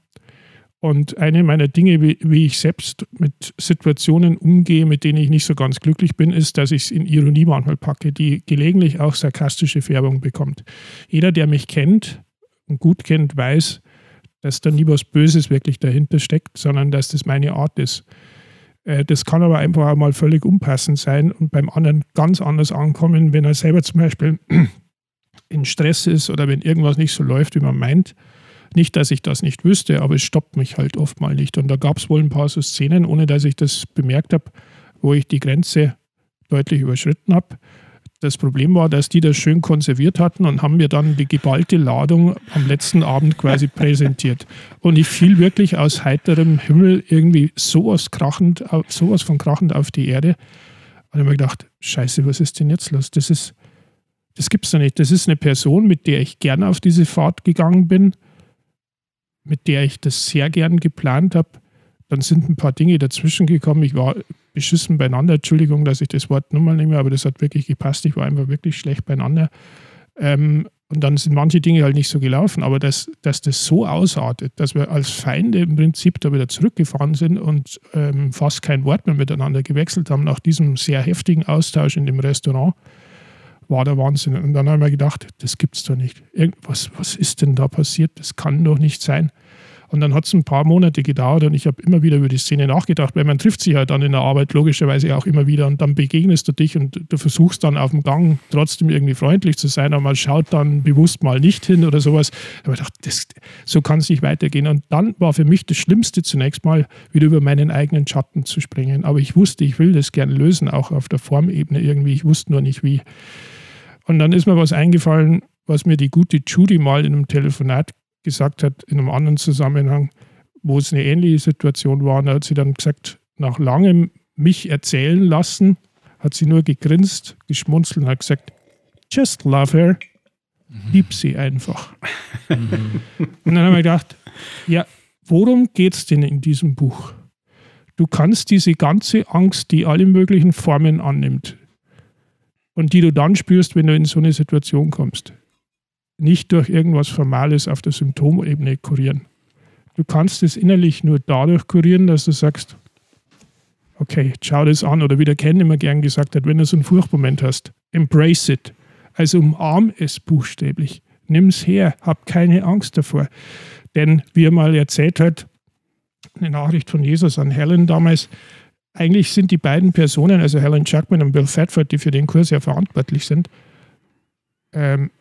[0.79, 5.45] Und eine meiner Dinge, wie, wie, ich selbst mit Situationen umgehe, mit denen ich nicht
[5.45, 9.15] so ganz glücklich bin, ist, dass ich es in Ironie manchmal packe, die gelegentlich auch
[9.15, 10.63] sarkastische Färbung bekommt.
[11.07, 12.21] Jeder, der mich kennt
[12.67, 13.81] und gut kennt, weiß,
[14.45, 18.03] dass da nie was Böses wirklich dahinter steckt, sondern dass das meine Art ist.
[18.83, 22.71] Äh, das kann aber einfach auch mal völlig unpassend sein und beim anderen ganz anders
[22.71, 24.37] ankommen, wenn er selber zum Beispiel
[25.49, 28.13] in Stress ist oder wenn irgendwas nicht so läuft, wie man meint,
[28.75, 31.57] Nicht, dass ich das nicht wüsste, aber es stoppt mich halt oft mal nicht.
[31.57, 34.51] Und da gab es wohl ein paar so Szenen, ohne dass ich das bemerkt habe,
[35.01, 35.95] wo ich die Grenze
[36.49, 37.57] deutlich überschritten habe.
[38.25, 41.77] Das Problem war, dass die das schön konserviert hatten und haben mir dann die geballte
[41.77, 44.47] Ladung am letzten Abend quasi präsentiert.
[44.79, 50.07] Und ich fiel wirklich aus heiterem Himmel irgendwie sowas krachend, sowas von krachend auf die
[50.07, 50.29] Erde.
[50.29, 53.11] Und ich habe mir gedacht, scheiße, was ist denn jetzt los?
[53.11, 53.53] Das ist,
[54.33, 54.97] das gibt's doch nicht.
[54.97, 58.15] Das ist eine Person, mit der ich gerne auf diese Fahrt gegangen bin,
[59.43, 61.49] mit der ich das sehr gern geplant habe.
[62.07, 63.83] Dann sind ein paar Dinge dazwischen gekommen.
[63.83, 64.15] Ich war
[64.55, 65.35] beschissen beieinander.
[65.35, 68.05] Entschuldigung, dass ich das Wort nochmal nehme, aber das hat wirklich gepasst.
[68.05, 69.49] Ich war einfach wirklich schlecht beieinander.
[70.17, 72.63] Ähm, und dann sind manche Dinge halt nicht so gelaufen.
[72.63, 77.15] Aber dass, dass das so ausartet, dass wir als Feinde im Prinzip da wieder zurückgefahren
[77.15, 81.97] sind und ähm, fast kein Wort mehr miteinander gewechselt haben nach diesem sehr heftigen Austausch
[81.97, 82.75] in dem Restaurant,
[83.67, 84.35] war der Wahnsinn.
[84.35, 86.23] Und dann haben wir gedacht, das gibt's doch nicht.
[86.33, 88.11] Irgendwas, was ist denn da passiert?
[88.15, 89.31] Das kann doch nicht sein.
[89.89, 92.37] Und dann hat es ein paar Monate gedauert und ich habe immer wieder über die
[92.37, 95.67] Szene nachgedacht, weil man trifft sich halt dann in der Arbeit logischerweise auch immer wieder
[95.67, 99.57] und dann begegnest du dich und du versuchst dann auf dem Gang trotzdem irgendwie freundlich
[99.57, 102.31] zu sein, aber man schaut dann bewusst mal nicht hin oder sowas.
[102.63, 103.27] Aber ich dachte, das,
[103.65, 104.67] so kann es nicht weitergehen.
[104.67, 108.61] Und dann war für mich das Schlimmste zunächst mal, wieder über meinen eigenen Schatten zu
[108.61, 109.05] springen.
[109.05, 112.13] Aber ich wusste, ich will das gerne lösen, auch auf der Formebene irgendwie.
[112.13, 113.01] Ich wusste nur nicht wie.
[114.05, 117.91] Und dann ist mir was eingefallen, was mir die gute Judy mal in einem Telefonat
[118.25, 120.09] gesagt hat, in einem anderen Zusammenhang,
[120.61, 122.21] wo es eine ähnliche Situation war.
[122.21, 125.77] da hat sie dann gesagt, nach langem mich erzählen lassen,
[126.19, 128.51] hat sie nur gegrinst, geschmunzelt und hat gesagt,
[129.09, 129.97] just love her.
[130.91, 131.95] Lieb sie einfach.
[132.49, 133.01] Mhm.
[133.45, 134.17] Und dann haben wir gedacht,
[134.67, 134.85] ja,
[135.23, 137.13] worum geht es denn in diesem Buch?
[137.95, 141.57] Du kannst diese ganze Angst, die alle möglichen Formen annimmt
[142.73, 145.33] und die du dann spürst, wenn du in so eine Situation kommst,
[146.17, 149.21] nicht durch irgendwas Formales auf der Symptomebene kurieren.
[149.95, 152.77] Du kannst es innerlich nur dadurch kurieren, dass du sagst,
[153.99, 155.01] okay, schau das an.
[155.01, 158.49] Oder wie der Ken immer gern gesagt hat, wenn du so einen Furchtmoment hast, embrace
[158.49, 158.73] it.
[159.13, 161.01] Also umarm es buchstäblich.
[161.27, 163.29] Nimm es her, hab keine Angst davor.
[163.95, 165.47] Denn wie er mal erzählt hat,
[166.37, 168.29] eine Nachricht von Jesus an Helen damals,
[168.93, 172.49] eigentlich sind die beiden Personen, also Helen Jackman und Bill Thetford, die für den Kurs
[172.49, 173.49] ja verantwortlich sind,
[174.73, 175.11] ähm,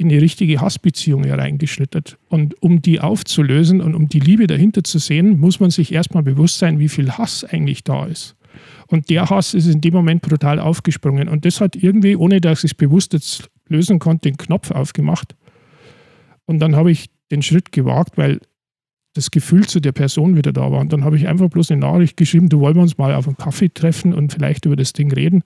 [0.00, 2.18] in die richtige Hassbeziehung hereingeschlittert.
[2.28, 6.22] Und um die aufzulösen und um die Liebe dahinter zu sehen, muss man sich erstmal
[6.22, 8.34] bewusst sein, wie viel Hass eigentlich da ist.
[8.86, 11.28] Und der Hass ist in dem Moment brutal aufgesprungen.
[11.28, 15.36] Und das hat irgendwie, ohne dass ich es bewusst jetzt lösen konnte, den Knopf aufgemacht.
[16.46, 18.40] Und dann habe ich den Schritt gewagt, weil
[19.12, 20.80] das Gefühl zu der Person wieder da war.
[20.80, 23.26] Und dann habe ich einfach bloß eine Nachricht geschrieben, du wollen wir uns mal auf
[23.26, 25.42] einen Kaffee treffen und vielleicht über das Ding reden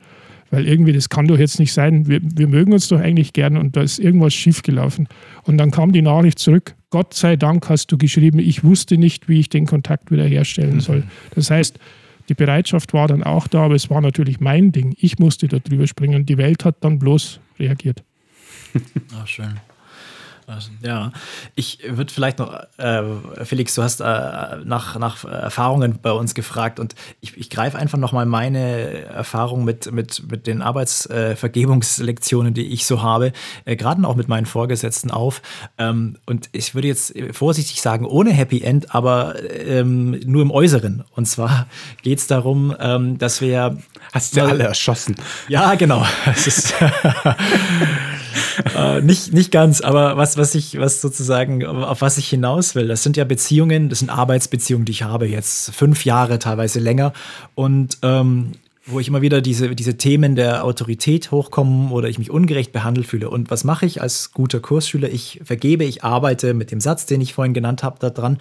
[0.54, 2.06] weil irgendwie das kann doch jetzt nicht sein.
[2.06, 5.08] Wir, wir mögen uns doch eigentlich gern und da ist irgendwas schiefgelaufen.
[5.42, 9.28] Und dann kam die Nachricht zurück, Gott sei Dank hast du geschrieben, ich wusste nicht,
[9.28, 10.98] wie ich den Kontakt wiederherstellen soll.
[10.98, 11.10] Mhm.
[11.34, 11.80] Das heißt,
[12.28, 14.94] die Bereitschaft war dann auch da, aber es war natürlich mein Ding.
[14.96, 18.04] Ich musste da drüber springen und die Welt hat dann bloß reagiert.
[19.16, 19.54] Ach, schön.
[20.82, 21.12] Ja,
[21.54, 23.02] ich würde vielleicht noch, äh,
[23.44, 27.98] Felix, du hast äh, nach, nach Erfahrungen bei uns gefragt und ich, ich greife einfach
[27.98, 33.32] nochmal meine Erfahrung mit, mit, mit den Arbeitsvergebungslektionen, äh, die ich so habe,
[33.64, 35.40] äh, gerade auch mit meinen Vorgesetzten auf.
[35.78, 41.04] Ähm, und ich würde jetzt vorsichtig sagen, ohne Happy End, aber ähm, nur im Äußeren.
[41.14, 41.66] Und zwar
[42.02, 43.78] geht es darum, ähm, dass wir.
[44.12, 45.16] Hast du alle erschossen?
[45.48, 46.06] Ja, genau.
[46.26, 46.74] Es ist
[48.76, 52.88] äh, nicht, nicht ganz, aber was, was ich, was sozusagen, auf was ich hinaus will,
[52.88, 57.12] das sind ja Beziehungen, das sind Arbeitsbeziehungen, die ich habe jetzt fünf Jahre, teilweise länger.
[57.54, 58.52] Und ähm,
[58.86, 63.06] wo ich immer wieder diese, diese Themen der Autorität hochkommen oder ich mich ungerecht behandelt
[63.06, 63.30] fühle.
[63.30, 65.08] Und was mache ich als guter Kursschüler?
[65.08, 68.38] Ich vergebe, ich arbeite mit dem Satz, den ich vorhin genannt habe, daran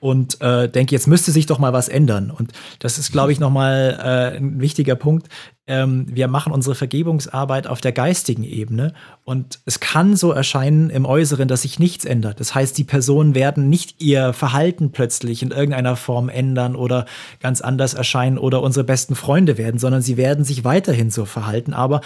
[0.00, 2.30] und äh, denke, jetzt müsste sich doch mal was ändern.
[2.30, 5.28] Und das ist, glaube ich, nochmal äh, ein wichtiger Punkt.
[5.66, 8.94] Ähm, wir machen unsere Vergebungsarbeit auf der geistigen Ebene
[9.24, 12.40] und es kann so erscheinen im Äußeren, dass sich nichts ändert.
[12.40, 17.04] Das heißt, die Personen werden nicht ihr Verhalten plötzlich in irgendeiner Form ändern oder
[17.40, 21.74] ganz anders erscheinen oder unsere besten Freunde werden, sondern sie werden sich weiterhin so verhalten.
[21.74, 22.00] Aber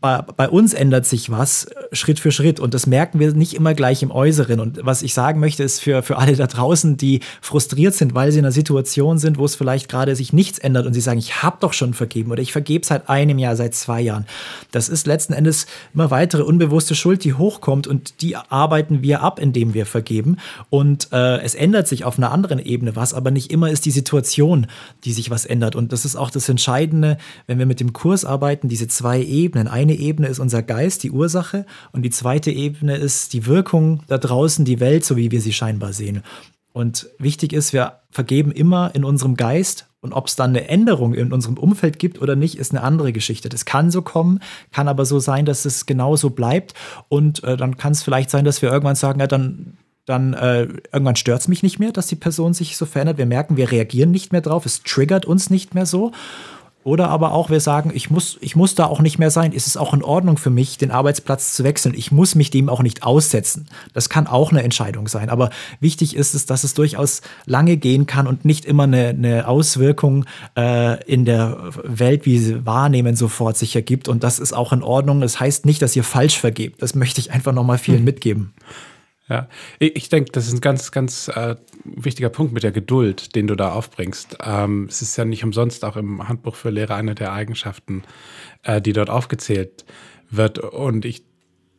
[0.00, 3.54] bei, bei, uns ändert sich was äh, Schritt für Schritt und das merken wir nicht
[3.54, 4.58] immer gleich im Äußeren.
[4.58, 8.32] Und was ich sagen möchte, ist für, für alle da draußen, die frustriert sind, weil
[8.32, 11.18] sie in einer Situation sind, wo es vielleicht gerade sich nichts ändert und sie sagen,
[11.18, 14.26] ich habe doch schon vergeben oder ich vergebe seit einem Jahr, seit zwei Jahren.
[14.72, 19.38] Das ist letzten Endes immer weitere unbewusste Schuld, die hochkommt und die arbeiten wir ab,
[19.38, 20.38] indem wir vergeben.
[20.70, 23.90] Und äh, es ändert sich auf einer anderen Ebene was, aber nicht immer ist die
[23.90, 24.66] Situation,
[25.04, 25.76] die sich was ändert.
[25.76, 29.68] Und das ist auch das Entscheidende, wenn wir mit dem Kurs arbeiten, diese zwei Ebenen.
[29.68, 34.02] Eine eine Ebene ist unser Geist, die Ursache, und die zweite Ebene ist die Wirkung
[34.06, 36.22] da draußen, die Welt, so wie wir sie scheinbar sehen.
[36.72, 39.86] Und wichtig ist, wir vergeben immer in unserem Geist.
[40.00, 43.12] Und ob es dann eine Änderung in unserem Umfeld gibt oder nicht, ist eine andere
[43.12, 43.48] Geschichte.
[43.48, 44.40] Das kann so kommen,
[44.72, 46.74] kann aber so sein, dass es genauso bleibt.
[47.08, 49.76] Und äh, dann kann es vielleicht sein, dass wir irgendwann sagen, ja, dann
[50.06, 50.62] dann äh,
[50.92, 53.18] irgendwann stört es mich nicht mehr, dass die Person sich so verändert.
[53.18, 56.10] Wir merken, wir reagieren nicht mehr drauf, es triggert uns nicht mehr so.
[56.82, 59.52] Oder aber auch wir sagen, ich muss, ich muss da auch nicht mehr sein.
[59.52, 61.94] Ist es auch in Ordnung für mich, den Arbeitsplatz zu wechseln?
[61.94, 63.68] Ich muss mich dem auch nicht aussetzen.
[63.92, 65.28] Das kann auch eine Entscheidung sein.
[65.28, 65.50] Aber
[65.80, 70.24] wichtig ist es, dass es durchaus lange gehen kann und nicht immer eine, eine Auswirkung
[70.56, 74.08] äh, in der Welt, wie sie wahrnehmen, sofort sich ergibt.
[74.08, 75.20] Und das ist auch in Ordnung.
[75.20, 76.80] Das heißt nicht, dass ihr falsch vergebt.
[76.80, 78.04] Das möchte ich einfach nochmal vielen hm.
[78.04, 78.54] mitgeben.
[79.30, 81.54] Ja, ich denke, das ist ein ganz, ganz äh,
[81.84, 84.38] wichtiger Punkt mit der Geduld, den du da aufbringst.
[84.44, 88.02] Ähm, es ist ja nicht umsonst auch im Handbuch für Lehrer eine der Eigenschaften,
[88.64, 89.84] äh, die dort aufgezählt
[90.30, 90.58] wird.
[90.58, 91.22] Und ich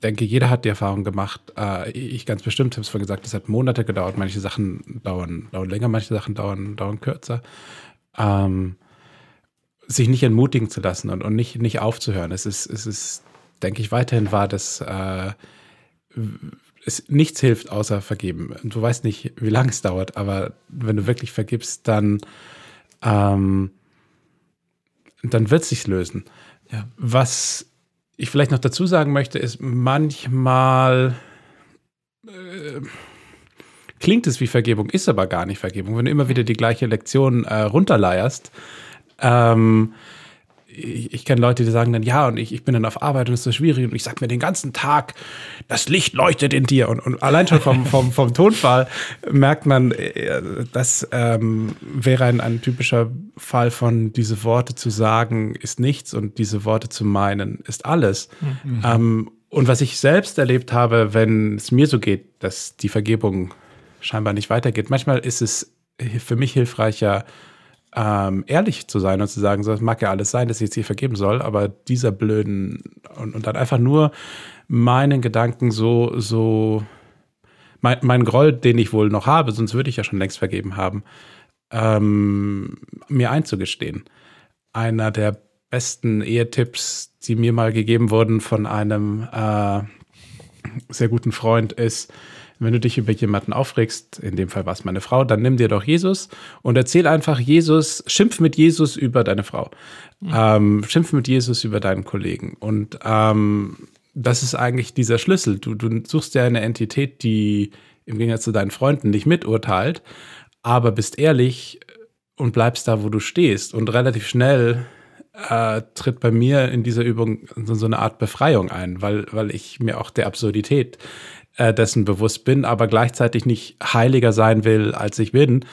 [0.02, 1.42] denke, jeder hat die Erfahrung gemacht.
[1.58, 4.18] Äh, ich ganz bestimmt habe es vorhin gesagt, es hat Monate gedauert.
[4.18, 7.42] Manche Sachen dauern, dauern länger, manche Sachen dauern, dauern kürzer.
[8.18, 8.78] Ähm,
[9.88, 12.32] sich nicht entmutigen zu lassen und, und nicht, nicht aufzuhören.
[12.32, 13.24] Es ist, es ist,
[13.62, 15.32] denke ich, weiterhin wahr, dass äh,
[16.86, 18.56] es nichts hilft außer vergeben.
[18.64, 22.20] Du weißt nicht, wie lange es dauert, aber wenn du wirklich vergibst, dann,
[23.02, 23.72] ähm,
[25.24, 26.26] dann wird es sich lösen.
[26.72, 26.88] Ja.
[26.98, 27.68] Was
[28.18, 31.16] ich vielleicht noch dazu sagen möchte, ist manchmal
[32.28, 32.82] äh,
[34.00, 35.96] klingt es wie Vergebung, ist aber gar nicht Vergebung.
[35.98, 38.52] Wenn du immer wieder die gleiche Lektion äh, runterleierst,
[39.20, 39.94] ähm,
[40.74, 43.28] ich, ich kenne Leute, die sagen dann, ja, und ich, ich bin dann auf Arbeit
[43.28, 45.14] und es ist so schwierig und ich sage mir den ganzen Tag,
[45.68, 46.90] das Licht leuchtet in dir.
[46.90, 48.88] Und, und allein schon vom, vom, vom Tonfall
[49.30, 50.42] merkt man, äh,
[50.72, 56.38] das ähm, wäre ein, ein typischer Fall von, diese Worte zu sagen ist nichts und
[56.38, 58.30] diese Worte zu meinen ist alles.
[58.64, 58.82] Mhm.
[58.84, 63.54] Ähm, und was ich selbst erlebt habe, wenn es mir so geht, dass die Vergebung
[64.00, 65.74] scheinbar nicht weitergeht, manchmal ist es
[66.20, 67.26] für mich hilfreicher,
[67.96, 70.68] ähm, ehrlich zu sein und zu sagen, so, das mag ja alles sein, dass ich
[70.68, 72.84] jetzt hier vergeben soll, aber dieser blöden
[73.18, 74.12] und, und dann einfach nur
[74.68, 76.84] meinen Gedanken so, so,
[77.82, 80.78] mein, mein Groll, den ich wohl noch habe, sonst würde ich ja schon längst vergeben
[80.78, 81.04] haben,
[81.72, 82.78] ähm,
[83.10, 84.06] mir einzugestehen.
[84.72, 89.82] Einer der besten Ehetipps, die mir mal gegeben wurden von einem äh,
[90.90, 92.14] sehr guten Freund, ist,
[92.62, 95.58] wenn du dich über jemanden aufregst, in dem Fall war es meine Frau, dann nimm
[95.58, 96.30] dir doch Jesus
[96.62, 99.72] und erzähl einfach Jesus, schimpf mit Jesus über deine Frau.
[100.20, 100.32] Mhm.
[100.34, 102.56] Ähm, schimpf mit Jesus über deinen Kollegen.
[102.60, 105.58] Und ähm, das ist eigentlich dieser Schlüssel.
[105.58, 107.72] Du, du suchst ja eine Entität, die
[108.06, 110.04] im Gegensatz zu deinen Freunden nicht miturteilt,
[110.62, 111.80] aber bist ehrlich
[112.38, 113.74] und bleibst da, wo du stehst.
[113.74, 114.86] Und relativ schnell
[115.34, 119.50] äh, tritt bei mir in dieser Übung so, so, eine Art Befreiung ein, weil, weil
[119.50, 120.98] ich mir auch der Absurdität
[121.58, 125.66] äh, dessen bewusst bin, aber gleichzeitig nicht heiliger sein will, als ich bin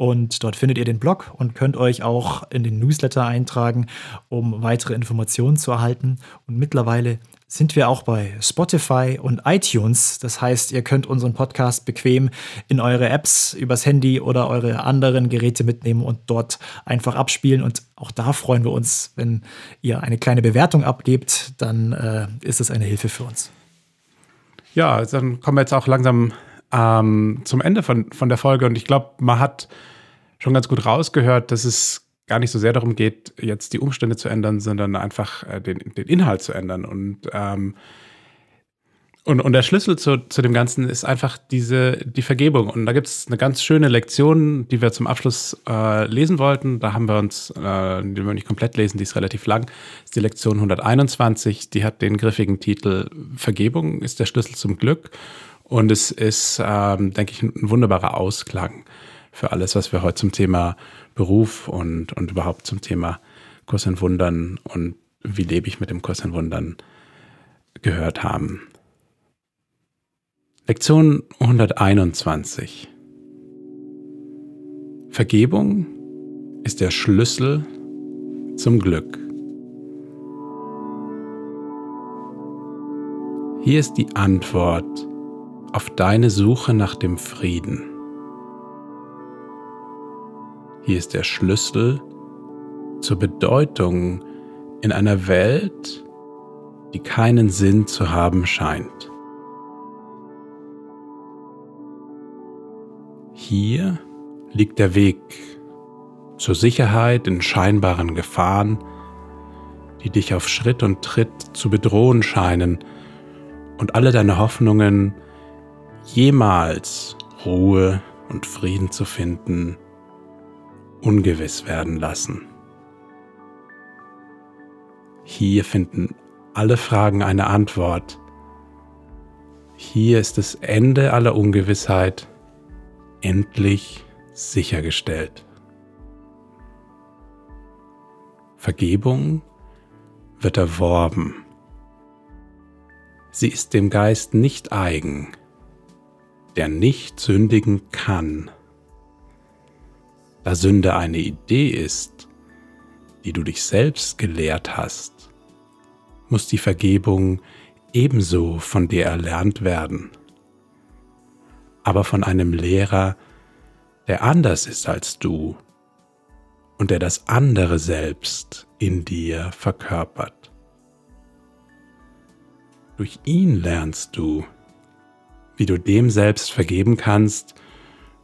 [0.00, 3.86] und dort findet ihr den Blog und könnt euch auch in den Newsletter eintragen,
[4.30, 6.16] um weitere Informationen zu erhalten.
[6.46, 7.18] Und mittlerweile
[7.50, 10.20] sind wir auch bei Spotify und iTunes.
[10.20, 12.30] Das heißt, ihr könnt unseren Podcast bequem
[12.68, 17.60] in eure Apps übers Handy oder eure anderen Geräte mitnehmen und dort einfach abspielen.
[17.60, 19.42] Und auch da freuen wir uns, wenn
[19.82, 23.50] ihr eine kleine Bewertung abgebt, dann äh, ist es eine Hilfe für uns.
[24.76, 26.32] Ja, dann kommen wir jetzt auch langsam
[26.70, 28.66] ähm, zum Ende von, von der Folge.
[28.66, 29.66] Und ich glaube, man hat
[30.38, 34.16] schon ganz gut rausgehört, dass es gar nicht so sehr darum geht, jetzt die Umstände
[34.16, 36.84] zu ändern, sondern einfach äh, den, den Inhalt zu ändern.
[36.84, 37.74] Und, ähm,
[39.24, 42.70] und, und der Schlüssel zu, zu dem Ganzen ist einfach diese, die Vergebung.
[42.70, 46.78] Und da gibt es eine ganz schöne Lektion, die wir zum Abschluss äh, lesen wollten.
[46.78, 49.68] Da haben wir uns, äh, die wir nicht komplett lesen, die ist relativ lang,
[50.04, 51.70] ist die Lektion 121.
[51.70, 55.10] Die hat den griffigen Titel Vergebung ist der Schlüssel zum Glück.
[55.64, 58.84] Und es ist, ähm, denke ich, ein wunderbarer Ausklang
[59.32, 60.76] für alles, was wir heute zum Thema
[61.14, 63.20] Beruf und, und überhaupt zum Thema
[63.66, 66.76] Kurs in Wundern und wie lebe ich mit dem Kurs in Wundern
[67.82, 68.62] gehört haben.
[70.66, 72.88] Lektion 121.
[75.10, 75.86] Vergebung
[76.62, 77.64] ist der Schlüssel
[78.56, 79.18] zum Glück.
[83.62, 85.08] Hier ist die Antwort
[85.72, 87.89] auf deine Suche nach dem Frieden.
[90.82, 92.00] Hier ist der Schlüssel
[93.00, 94.24] zur Bedeutung
[94.80, 96.04] in einer Welt,
[96.94, 99.10] die keinen Sinn zu haben scheint.
[103.34, 103.98] Hier
[104.52, 105.20] liegt der Weg
[106.38, 108.78] zur Sicherheit in scheinbaren Gefahren,
[110.02, 112.78] die dich auf Schritt und Tritt zu bedrohen scheinen
[113.78, 115.14] und alle deine Hoffnungen,
[116.06, 119.76] jemals Ruhe und Frieden zu finden,
[121.02, 122.46] ungewiss werden lassen.
[125.24, 126.14] Hier finden
[126.54, 128.18] alle Fragen eine Antwort.
[129.76, 132.28] Hier ist das Ende aller Ungewissheit
[133.22, 135.46] endlich sichergestellt.
[138.56, 139.42] Vergebung
[140.38, 141.46] wird erworben.
[143.30, 145.28] Sie ist dem Geist nicht eigen,
[146.56, 148.50] der nicht sündigen kann.
[150.44, 152.28] Da Sünde eine Idee ist,
[153.24, 155.30] die du dich selbst gelehrt hast,
[156.28, 157.42] muss die Vergebung
[157.92, 160.10] ebenso von dir erlernt werden,
[161.82, 163.16] aber von einem Lehrer,
[164.06, 165.56] der anders ist als du
[166.78, 170.50] und der das andere selbst in dir verkörpert.
[172.96, 174.44] Durch ihn lernst du,
[175.56, 177.54] wie du dem selbst vergeben kannst,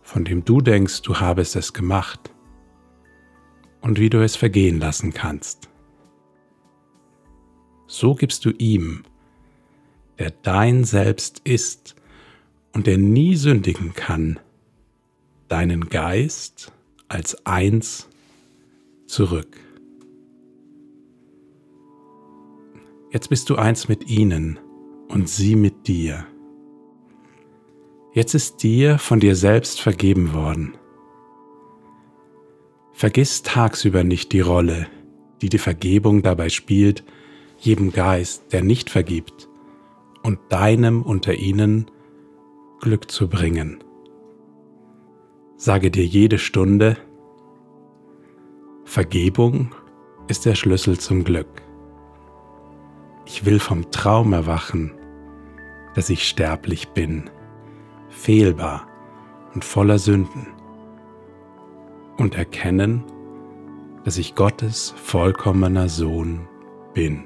[0.06, 2.32] von dem du denkst, du habest es gemacht,
[3.80, 5.68] und wie du es vergehen lassen kannst.
[7.88, 9.02] So gibst du ihm,
[10.20, 11.96] der dein Selbst ist
[12.72, 14.38] und der nie sündigen kann,
[15.48, 16.72] deinen Geist
[17.08, 18.08] als eins
[19.06, 19.58] zurück.
[23.10, 24.60] Jetzt bist du eins mit ihnen
[25.08, 26.26] und sie mit dir.
[28.16, 30.78] Jetzt ist dir von dir selbst vergeben worden.
[32.94, 34.86] Vergiss tagsüber nicht die Rolle,
[35.42, 37.04] die die Vergebung dabei spielt,
[37.58, 39.50] jedem Geist, der nicht vergibt,
[40.22, 41.90] und deinem unter ihnen
[42.80, 43.84] Glück zu bringen.
[45.58, 46.96] Sage dir jede Stunde,
[48.86, 49.74] Vergebung
[50.26, 51.60] ist der Schlüssel zum Glück.
[53.26, 54.94] Ich will vom Traum erwachen,
[55.94, 57.28] dass ich sterblich bin,
[58.26, 58.88] fehlbar
[59.54, 60.48] und voller Sünden,
[62.16, 63.04] und erkennen,
[64.02, 66.48] dass ich Gottes vollkommener Sohn
[66.92, 67.25] bin.